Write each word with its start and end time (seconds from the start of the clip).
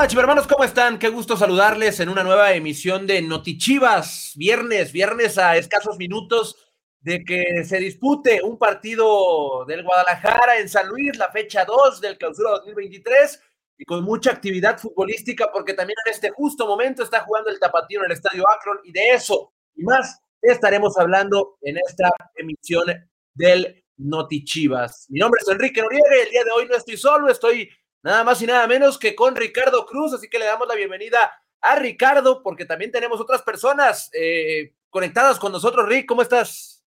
Hola, 0.00 0.08
hermanos, 0.18 0.46
¿cómo 0.46 0.64
están? 0.64 0.98
Qué 0.98 1.10
gusto 1.10 1.36
saludarles 1.36 2.00
en 2.00 2.08
una 2.08 2.24
nueva 2.24 2.54
emisión 2.54 3.06
de 3.06 3.20
Notichivas. 3.20 4.32
Viernes, 4.34 4.92
viernes 4.92 5.36
a 5.36 5.58
escasos 5.58 5.98
minutos 5.98 6.56
de 7.02 7.22
que 7.22 7.64
se 7.66 7.76
dispute 7.76 8.40
un 8.42 8.56
partido 8.56 9.66
del 9.66 9.84
Guadalajara 9.84 10.58
en 10.58 10.70
San 10.70 10.88
Luis, 10.88 11.18
la 11.18 11.30
fecha 11.30 11.66
2 11.66 12.00
del 12.00 12.16
clausura 12.16 12.52
2023, 12.52 13.42
y 13.76 13.84
con 13.84 14.02
mucha 14.02 14.30
actividad 14.30 14.78
futbolística, 14.78 15.52
porque 15.52 15.74
también 15.74 15.98
en 16.06 16.14
este 16.14 16.30
justo 16.30 16.66
momento 16.66 17.02
está 17.02 17.20
jugando 17.20 17.50
el 17.50 17.60
Tapatío 17.60 18.00
en 18.00 18.06
el 18.06 18.12
Estadio 18.12 18.48
Akron, 18.48 18.78
y 18.84 18.92
de 18.92 19.10
eso 19.10 19.52
y 19.74 19.82
más 19.82 20.18
estaremos 20.40 20.96
hablando 20.96 21.58
en 21.60 21.76
esta 21.76 22.10
emisión 22.36 22.86
del 23.34 23.84
Notichivas. 23.98 25.04
Mi 25.10 25.20
nombre 25.20 25.40
es 25.42 25.52
Enrique 25.52 25.82
Noriega 25.82 26.16
y 26.16 26.20
el 26.20 26.30
día 26.30 26.44
de 26.44 26.52
hoy 26.52 26.66
no 26.66 26.74
estoy 26.74 26.96
solo, 26.96 27.28
estoy 27.28 27.68
nada 28.02 28.24
más 28.24 28.40
y 28.42 28.46
nada 28.46 28.66
menos 28.66 28.98
que 28.98 29.14
con 29.14 29.36
Ricardo 29.36 29.86
Cruz, 29.86 30.14
así 30.14 30.28
que 30.28 30.38
le 30.38 30.46
damos 30.46 30.68
la 30.68 30.74
bienvenida 30.74 31.32
a 31.60 31.76
Ricardo, 31.76 32.42
porque 32.42 32.64
también 32.64 32.90
tenemos 32.90 33.20
otras 33.20 33.42
personas 33.42 34.10
eh, 34.14 34.72
conectadas 34.88 35.38
con 35.38 35.52
nosotros. 35.52 35.88
Rick, 35.88 36.06
¿cómo 36.06 36.22
estás? 36.22 36.82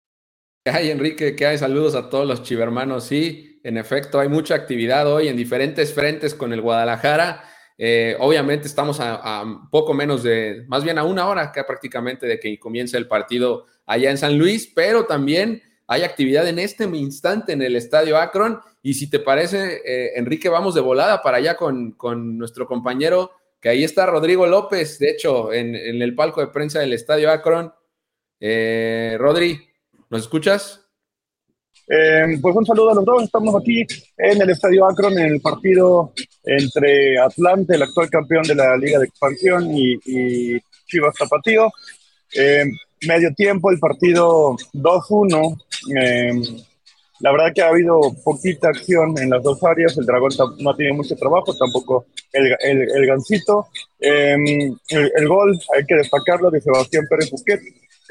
¿Qué 0.64 0.90
Enrique? 0.90 1.34
¿Qué 1.34 1.46
hay? 1.46 1.58
Saludos 1.58 1.94
a 1.94 2.10
todos 2.10 2.26
los 2.26 2.42
chivermanos. 2.42 3.04
Sí, 3.04 3.60
en 3.64 3.78
efecto, 3.78 4.20
hay 4.20 4.28
mucha 4.28 4.54
actividad 4.54 5.10
hoy 5.10 5.28
en 5.28 5.36
diferentes 5.36 5.94
frentes 5.94 6.34
con 6.34 6.52
el 6.52 6.60
Guadalajara. 6.60 7.44
Eh, 7.78 8.14
obviamente 8.20 8.66
estamos 8.66 8.98
a, 9.00 9.42
poco 9.70 9.94
menos 9.94 10.22
de, 10.22 10.64
más 10.68 10.84
bien 10.84 10.98
a 10.98 11.04
una 11.04 11.26
hora 11.26 11.44
acá 11.44 11.66
prácticamente 11.66 12.26
de 12.26 12.38
que 12.38 12.58
comience 12.58 12.98
el 12.98 13.08
partido 13.08 13.64
allá 13.86 14.10
en 14.10 14.18
San 14.18 14.36
Luis, 14.36 14.70
pero 14.74 15.06
también 15.06 15.62
hay 15.90 16.04
actividad 16.04 16.46
en 16.46 16.60
este 16.60 16.84
instante 16.84 17.52
en 17.52 17.62
el 17.62 17.74
Estadio 17.74 18.16
Akron. 18.16 18.60
Y 18.80 18.94
si 18.94 19.10
te 19.10 19.18
parece, 19.18 19.82
eh, 19.84 20.12
Enrique, 20.14 20.48
vamos 20.48 20.76
de 20.76 20.80
volada 20.80 21.20
para 21.20 21.38
allá 21.38 21.56
con, 21.56 21.96
nuestro 22.38 22.68
compañero, 22.68 23.32
que 23.60 23.70
ahí 23.70 23.82
está 23.82 24.06
Rodrigo 24.06 24.46
López, 24.46 25.00
de 25.00 25.10
hecho, 25.10 25.52
en, 25.52 25.74
el 25.74 26.14
palco 26.14 26.40
de 26.40 26.46
prensa 26.46 26.78
del 26.78 26.92
Estadio 26.92 27.28
Akron. 27.28 27.72
Eh, 28.38 29.16
Rodri, 29.18 29.60
¿nos 30.10 30.20
escuchas? 30.20 30.80
Eh, 31.88 32.38
pues 32.40 32.54
un 32.54 32.64
saludo 32.64 32.92
a 32.92 32.94
los 32.94 33.04
dos. 33.04 33.24
Estamos 33.24 33.56
aquí 33.60 33.84
en 34.16 34.40
el 34.40 34.50
Estadio 34.50 34.86
Akron 34.86 35.18
en 35.18 35.26
el 35.26 35.40
partido 35.40 36.12
entre 36.44 37.18
Atlante, 37.18 37.74
el 37.74 37.82
actual 37.82 38.08
campeón 38.08 38.44
de 38.44 38.54
la 38.54 38.76
Liga 38.76 39.00
de 39.00 39.06
Expansión, 39.06 39.76
y, 39.76 40.56
Chivas 40.86 41.16
Tapatío 41.16 41.68
medio 43.06 43.32
tiempo, 43.34 43.70
el 43.70 43.78
partido 43.78 44.56
2-1. 44.74 45.58
Em, 45.88 46.42
la 47.20 47.32
verdad 47.32 47.52
que 47.54 47.62
ha 47.62 47.68
habido 47.68 48.00
poquita 48.24 48.68
acción 48.68 49.14
en 49.18 49.30
las 49.30 49.42
dos 49.42 49.62
áreas. 49.62 49.96
El 49.98 50.06
Dragón 50.06 50.30
no 50.58 50.74
tiene 50.74 50.92
mucho 50.92 51.16
trabajo, 51.16 51.54
tampoco 51.54 52.06
el, 52.32 52.56
el, 52.62 53.06
Gancito. 53.06 53.68
Em, 53.98 54.74
el, 54.88 55.28
gol, 55.28 55.58
hay 55.76 55.84
que 55.84 55.96
destacarlo, 55.96 56.50
de 56.50 56.60
Sebastián 56.60 57.06
Pérez 57.08 57.30
Buquet. 57.30 57.60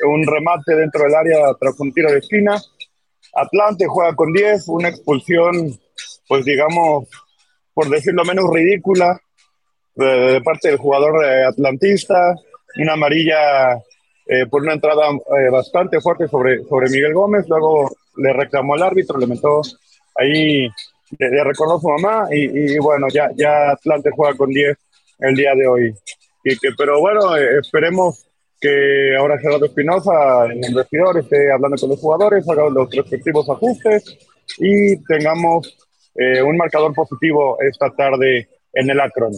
Un 0.07 0.25
remate 0.25 0.75
dentro 0.75 1.03
del 1.03 1.15
área 1.15 1.37
tras 1.59 1.79
un 1.79 1.91
tiro 1.91 2.11
de 2.11 2.19
esquina. 2.19 2.61
Atlante 3.33 3.85
juega 3.87 4.15
con 4.15 4.31
10, 4.31 4.67
una 4.67 4.89
expulsión, 4.89 5.77
pues 6.27 6.45
digamos, 6.45 7.07
por 7.73 7.89
decirlo 7.89 8.23
menos 8.25 8.45
ridícula, 8.51 9.19
de, 9.95 10.41
parte 10.41 10.69
del 10.69 10.77
jugador 10.77 11.25
eh, 11.25 11.45
atlantista. 11.45 12.35
Una 12.77 12.93
amarilla 12.93 13.81
eh, 14.31 14.45
por 14.45 14.61
una 14.61 14.73
entrada 14.73 15.09
eh, 15.09 15.49
bastante 15.49 15.99
fuerte 15.99 16.27
sobre, 16.27 16.63
sobre 16.65 16.87
Miguel 16.91 17.15
Gómez, 17.15 17.45
luego 17.49 17.89
le 18.17 18.31
reclamó 18.31 18.75
al 18.75 18.83
árbitro, 18.83 19.17
le 19.17 19.25
metió 19.25 19.61
ahí, 20.13 20.69
le, 21.17 21.43
recordó 21.43 21.77
a 21.77 21.79
su 21.79 21.89
mamá 21.89 22.27
y, 22.29 22.77
bueno, 22.77 23.07
ya, 23.11 23.31
ya 23.35 23.71
Atlante 23.71 24.11
juega 24.15 24.37
con 24.37 24.51
10 24.51 24.77
el 25.21 25.35
día 25.35 25.55
de 25.55 25.67
hoy. 25.67 25.95
Y 26.43 26.55
que, 26.59 26.69
pero 26.77 26.99
bueno, 26.99 27.35
eh, 27.35 27.57
esperemos 27.59 28.27
que 28.61 29.15
ahora 29.17 29.39
Gerardo 29.39 29.65
Espinosa 29.65 30.45
el 30.45 30.75
vestidor 30.75 31.17
esté 31.17 31.51
hablando 31.51 31.77
con 31.77 31.89
los 31.89 31.99
jugadores, 31.99 32.47
haga 32.47 32.69
los 32.69 32.87
respectivos 32.91 33.49
ajustes 33.49 34.15
y 34.59 34.95
tengamos 35.05 35.75
un 36.45 36.57
marcador 36.57 36.93
positivo 36.93 37.57
esta 37.61 37.89
tarde 37.95 38.49
en 38.73 38.89
el 38.89 38.99
Akron. 38.99 39.31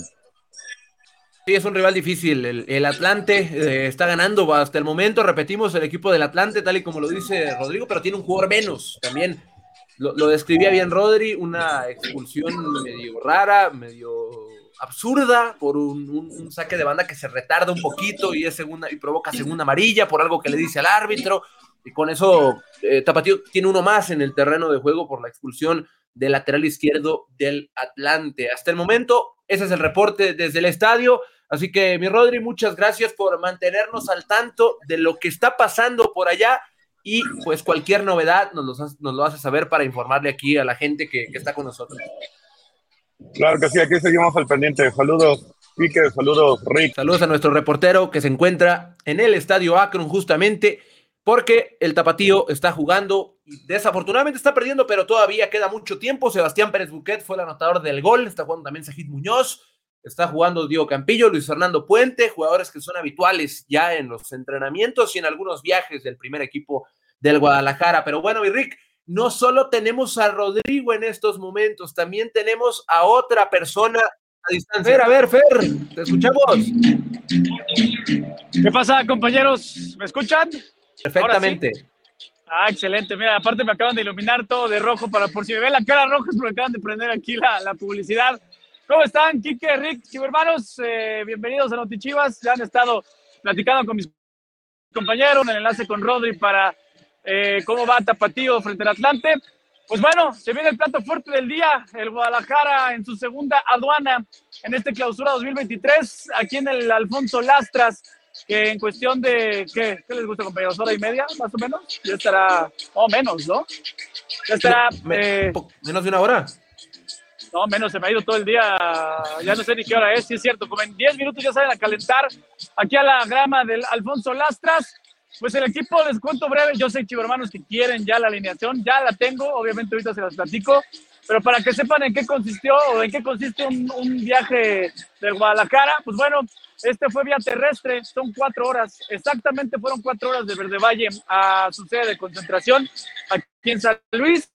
Sí, 1.45 1.55
es 1.55 1.65
un 1.65 1.73
rival 1.73 1.93
difícil. 1.93 2.45
El, 2.45 2.85
Atlante 2.85 3.39
eh, 3.39 3.87
está 3.87 4.05
ganando 4.05 4.53
hasta 4.53 4.77
el 4.77 4.83
momento. 4.83 5.23
Repetimos, 5.23 5.73
el 5.73 5.83
equipo 5.83 6.11
del 6.11 6.21
Atlante, 6.21 6.61
tal 6.61 6.77
y 6.77 6.83
como 6.83 6.99
lo 6.99 7.07
dice 7.07 7.55
Rodrigo, 7.57 7.87
pero 7.87 8.01
tiene 8.01 8.17
un 8.17 8.23
jugador 8.23 8.49
menos. 8.49 8.99
También 9.01 9.41
lo, 9.97 10.27
describía 10.27 10.69
bien 10.69 10.91
Rodri, 10.91 11.33
una 11.33 11.89
expulsión 11.89 12.53
medio 12.83 13.19
rara, 13.19 13.71
medio 13.71 14.29
absurda 14.79 15.55
por 15.59 15.77
un, 15.77 16.51
saque 16.51 16.77
de 16.77 16.83
banda 16.83 17.05
que 17.05 17.15
se 17.15 17.27
retarda 17.27 17.71
un 17.71 17.81
poquito 17.81 18.33
y 18.33 18.45
es 18.45 18.55
segunda 18.55 18.91
y 18.91 18.95
provoca 18.95 19.31
segunda 19.31 19.61
amarilla 19.63 20.07
por 20.07 20.21
algo 20.21 20.39
que 20.39 20.49
le 20.49 20.57
dice 20.57 20.79
al 20.79 20.87
árbitro. 20.87 21.43
Y 21.83 21.91
con 21.91 22.09
eso 22.09 22.61
eh, 22.81 23.01
Tapatío 23.01 23.41
tiene 23.43 23.67
uno 23.67 23.81
más 23.81 24.11
en 24.11 24.21
el 24.21 24.35
terreno 24.35 24.71
de 24.71 24.79
juego 24.79 25.07
por 25.07 25.21
la 25.21 25.29
expulsión 25.29 25.87
del 26.13 26.33
lateral 26.33 26.65
izquierdo 26.65 27.27
del 27.37 27.71
Atlante. 27.75 28.49
Hasta 28.51 28.71
el 28.71 28.77
momento, 28.77 29.35
ese 29.51 29.65
es 29.65 29.71
el 29.71 29.79
reporte 29.79 30.33
desde 30.33 30.59
el 30.59 30.65
estadio. 30.65 31.21
Así 31.49 31.71
que, 31.71 31.99
mi 31.99 32.07
Rodri, 32.07 32.39
muchas 32.39 32.77
gracias 32.77 33.11
por 33.11 33.37
mantenernos 33.41 34.07
al 34.09 34.25
tanto 34.25 34.77
de 34.87 34.97
lo 34.97 35.19
que 35.19 35.27
está 35.27 35.57
pasando 35.57 36.13
por 36.13 36.29
allá 36.29 36.61
y 37.03 37.21
pues 37.43 37.61
cualquier 37.61 38.05
novedad 38.05 38.53
nos 38.53 38.65
lo, 38.65 38.87
nos 38.99 39.13
lo 39.13 39.23
hace 39.25 39.37
saber 39.37 39.67
para 39.67 39.83
informarle 39.83 40.29
aquí 40.29 40.57
a 40.57 40.63
la 40.63 40.75
gente 40.75 41.09
que, 41.09 41.27
está 41.33 41.53
con 41.53 41.65
nosotros. 41.65 41.99
Claro 43.33 43.59
que 43.59 43.67
sí, 43.67 43.79
aquí 43.79 43.99
seguimos 43.99 44.33
al 44.37 44.47
pendiente. 44.47 44.89
Saludos, 44.91 45.45
Pique, 45.75 46.09
saludos, 46.11 46.63
Rick. 46.65 46.95
Saludos 46.95 47.21
a 47.21 47.27
nuestro 47.27 47.51
reportero 47.51 48.09
que 48.09 48.21
se 48.21 48.29
encuentra 48.29 48.95
en 49.03 49.19
el 49.19 49.33
estadio 49.33 49.77
Akron 49.77 50.07
justamente 50.07 50.79
porque 51.23 51.75
el 51.81 51.93
Tapatío 51.93 52.47
está 52.47 52.71
jugando 52.71 53.40
desafortunadamente 53.65 54.37
está 54.37 54.53
perdiendo, 54.53 54.87
pero 54.87 55.05
todavía 55.05 55.49
queda 55.49 55.67
mucho 55.67 55.99
tiempo. 55.99 56.31
Sebastián 56.31 56.71
Pérez 56.71 56.89
Buquet 56.89 57.23
fue 57.23 57.35
el 57.35 57.41
anotador 57.41 57.81
del 57.81 58.01
gol, 58.01 58.27
está 58.27 58.45
jugando 58.45 58.63
también 58.63 58.85
Sajid 58.85 59.07
Muñoz. 59.07 59.67
Está 60.03 60.27
jugando 60.27 60.67
Diego 60.67 60.87
Campillo, 60.87 61.29
Luis 61.29 61.45
Fernando 61.45 61.85
Puente, 61.85 62.29
jugadores 62.29 62.71
que 62.71 62.81
son 62.81 62.97
habituales 62.97 63.65
ya 63.69 63.93
en 63.93 64.09
los 64.09 64.31
entrenamientos 64.31 65.15
y 65.15 65.19
en 65.19 65.25
algunos 65.25 65.61
viajes 65.61 66.01
del 66.01 66.17
primer 66.17 66.41
equipo 66.41 66.87
del 67.19 67.37
Guadalajara. 67.37 68.03
Pero 68.03 68.19
bueno, 68.19 68.43
y 68.43 68.49
Rick, 68.49 68.79
no 69.05 69.29
solo 69.29 69.69
tenemos 69.69 70.17
a 70.17 70.29
Rodrigo 70.31 70.93
en 70.93 71.03
estos 71.03 71.37
momentos, 71.37 71.93
también 71.93 72.31
tenemos 72.33 72.83
a 72.87 73.03
otra 73.03 73.49
persona 73.51 73.99
a 73.99 74.53
distancia. 74.53 74.91
Fer, 74.91 75.01
a 75.03 75.07
ver, 75.07 75.27
Fer, 75.27 75.41
te 75.93 76.01
escuchamos. 76.01 76.41
¿Qué 78.51 78.71
pasa, 78.71 79.05
compañeros? 79.05 79.95
¿Me 79.99 80.05
escuchan? 80.05 80.49
Perfectamente. 81.03 81.90
Ah, 82.53 82.67
excelente. 82.69 83.15
Mira, 83.15 83.37
aparte 83.37 83.63
me 83.63 83.71
acaban 83.71 83.95
de 83.95 84.01
iluminar 84.01 84.45
todo 84.45 84.67
de 84.67 84.77
rojo 84.77 85.09
para 85.09 85.29
por 85.29 85.45
si 85.45 85.53
me 85.53 85.61
ven 85.61 85.71
la 85.71 85.85
cara 85.85 86.05
roja 86.05 86.31
es 86.31 86.35
porque 86.37 86.51
acaban 86.51 86.73
de 86.73 86.79
prender 86.79 87.09
aquí 87.09 87.37
la, 87.37 87.61
la 87.61 87.73
publicidad. 87.75 88.41
¿Cómo 88.85 89.03
están, 89.03 89.41
Kike, 89.41 89.77
Rick, 89.77 90.03
hermanos? 90.15 90.77
Eh, 90.83 91.23
bienvenidos 91.25 91.71
a 91.71 91.77
Notichivas. 91.77 92.41
Ya 92.41 92.51
han 92.51 92.61
estado 92.61 93.05
platicando 93.41 93.85
con 93.85 93.95
mis 93.95 94.09
compañeros, 94.93 95.47
el 95.47 95.55
enlace 95.55 95.87
con 95.87 96.01
Rodri 96.01 96.37
para 96.37 96.75
eh, 97.23 97.63
cómo 97.65 97.85
va 97.85 97.99
Tapatío 97.99 98.59
frente 98.59 98.83
al 98.83 98.89
Atlante. 98.89 99.33
Pues 99.87 100.01
bueno, 100.01 100.33
se 100.33 100.51
viene 100.51 100.69
el 100.69 100.77
plato 100.77 101.01
fuerte 101.01 101.31
del 101.31 101.47
día, 101.47 101.85
el 101.93 102.09
Guadalajara 102.09 102.93
en 102.93 103.05
su 103.05 103.15
segunda 103.15 103.63
aduana 103.65 104.25
en 104.63 104.73
este 104.73 104.91
clausura 104.91 105.31
2023, 105.31 106.31
aquí 106.35 106.57
en 106.57 106.67
el 106.67 106.91
Alfonso 106.91 107.41
Lastras, 107.41 108.03
que 108.47 108.71
en 108.71 108.79
cuestión 108.79 109.21
de, 109.21 109.65
¿qué, 109.73 110.03
¿qué 110.07 110.15
les 110.15 110.25
gusta, 110.25 110.43
compañeros? 110.43 110.79
¿Hora 110.79 110.93
y 110.93 110.97
media, 110.97 111.25
más 111.37 111.53
o 111.53 111.57
menos? 111.57 111.81
Ya 112.03 112.15
estará, 112.15 112.71
o 112.93 113.07
menos, 113.07 113.47
¿no? 113.47 113.65
Ya 114.47 114.55
estará... 114.55 114.89
Eh, 115.11 115.51
¿Menos 115.81 116.03
de 116.03 116.09
una 116.09 116.19
hora? 116.19 116.45
No, 117.53 117.67
menos, 117.67 117.91
se 117.91 117.99
me 117.99 118.07
ha 118.07 118.11
ido 118.11 118.21
todo 118.21 118.37
el 118.37 118.45
día. 118.45 118.77
Ya 119.43 119.55
no 119.55 119.63
sé 119.63 119.75
ni 119.75 119.83
qué 119.83 119.95
hora 119.95 120.13
es, 120.13 120.25
sí 120.25 120.35
es 120.35 120.41
cierto. 120.41 120.67
Como 120.67 120.81
en 120.81 120.95
10 120.95 121.17
minutos 121.17 121.43
ya 121.43 121.51
salen 121.51 121.71
a 121.71 121.75
calentar 121.75 122.27
aquí 122.77 122.95
a 122.95 123.03
la 123.03 123.25
grama 123.25 123.65
del 123.65 123.83
Alfonso 123.91 124.33
Lastras. 124.33 124.95
Pues 125.39 125.53
el 125.55 125.63
equipo, 125.63 126.01
les 126.05 126.19
cuento 126.19 126.47
breve. 126.47 126.73
Yo 126.75 126.89
sé, 126.89 127.05
chivo 127.05 127.21
hermanos, 127.21 127.49
que 127.49 127.61
quieren 127.63 128.05
ya 128.05 128.19
la 128.19 128.27
alineación. 128.27 128.83
Ya 128.83 129.01
la 129.01 129.11
tengo, 129.11 129.53
obviamente 129.53 129.95
ahorita 129.95 130.13
se 130.13 130.21
las 130.21 130.35
platico. 130.35 130.81
Pero 131.27 131.41
para 131.41 131.61
que 131.61 131.73
sepan 131.73 132.03
en 132.03 132.13
qué 132.13 132.25
consistió 132.25 132.73
o 132.93 133.03
en 133.03 133.11
qué 133.11 133.21
consiste 133.21 133.65
un, 133.65 133.91
un 133.95 134.17
viaje 134.17 134.93
del 135.19 135.33
Guadalajara, 135.33 135.95
pues 136.03 136.17
bueno, 136.17 136.39
este 136.83 137.09
fue 137.09 137.23
vía 137.23 137.37
terrestre, 137.43 138.03
son 138.03 138.33
cuatro 138.33 138.67
horas, 138.67 138.99
exactamente 139.09 139.77
fueron 139.79 140.01
cuatro 140.01 140.29
horas 140.29 140.45
de 140.45 140.55
Verde 140.55 140.77
Valle 140.77 141.07
a 141.27 141.69
su 141.71 141.85
sede 141.85 142.07
de 142.07 142.17
concentración 142.17 142.89
aquí 143.29 143.71
en 143.71 143.81
San 143.81 143.99
Luis. 144.11 144.49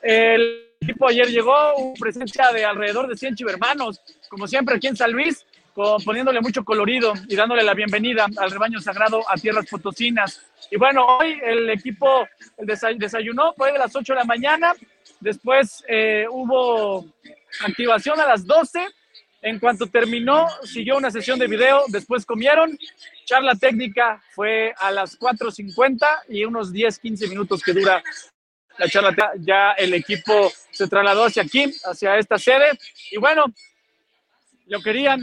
El 0.00 0.72
equipo 0.80 1.08
ayer 1.08 1.28
llegó, 1.28 1.76
una 1.76 1.94
presencia 1.98 2.50
de 2.52 2.64
alrededor 2.64 3.06
de 3.06 3.16
100 3.16 3.36
chivermanos, 3.36 4.00
como 4.28 4.48
siempre 4.48 4.76
aquí 4.76 4.88
en 4.88 4.96
San 4.96 5.12
Luis, 5.12 5.46
poniéndole 5.74 6.40
mucho 6.40 6.64
colorido 6.64 7.14
y 7.28 7.36
dándole 7.36 7.62
la 7.62 7.74
bienvenida 7.74 8.26
al 8.36 8.50
rebaño 8.50 8.80
sagrado 8.80 9.22
a 9.28 9.36
Tierras 9.36 9.66
Potosinas. 9.70 10.42
Y 10.70 10.76
bueno, 10.76 11.04
hoy 11.06 11.38
el 11.42 11.70
equipo 11.70 12.26
desayunó, 12.58 13.54
fue 13.54 13.72
de 13.72 13.78
las 13.78 13.94
8 13.94 14.12
de 14.12 14.18
la 14.18 14.24
mañana, 14.24 14.74
después 15.20 15.84
eh, 15.88 16.26
hubo 16.30 17.06
activación 17.64 18.20
a 18.20 18.26
las 18.26 18.46
12 18.46 18.86
En 19.42 19.58
cuanto 19.58 19.88
terminó, 19.88 20.46
siguió 20.62 20.96
una 20.96 21.10
sesión 21.10 21.36
de 21.36 21.48
video, 21.48 21.82
después 21.88 22.24
comieron, 22.24 22.78
charla 23.24 23.56
técnica 23.56 24.22
fue 24.30 24.72
a 24.78 24.92
las 24.92 25.18
4.50 25.18 25.98
y 26.28 26.44
unos 26.44 26.72
10, 26.72 26.96
15 27.00 27.26
minutos 27.26 27.60
que 27.60 27.72
dura 27.72 28.00
la 28.78 28.88
charla. 28.88 29.32
Ya 29.40 29.72
el 29.72 29.94
equipo 29.94 30.52
se 30.70 30.86
trasladó 30.86 31.24
hacia 31.24 31.42
aquí, 31.42 31.64
hacia 31.84 32.18
esta 32.18 32.38
sede. 32.38 32.78
Y 33.10 33.16
bueno, 33.18 33.46
lo 34.66 34.80
querían, 34.80 35.20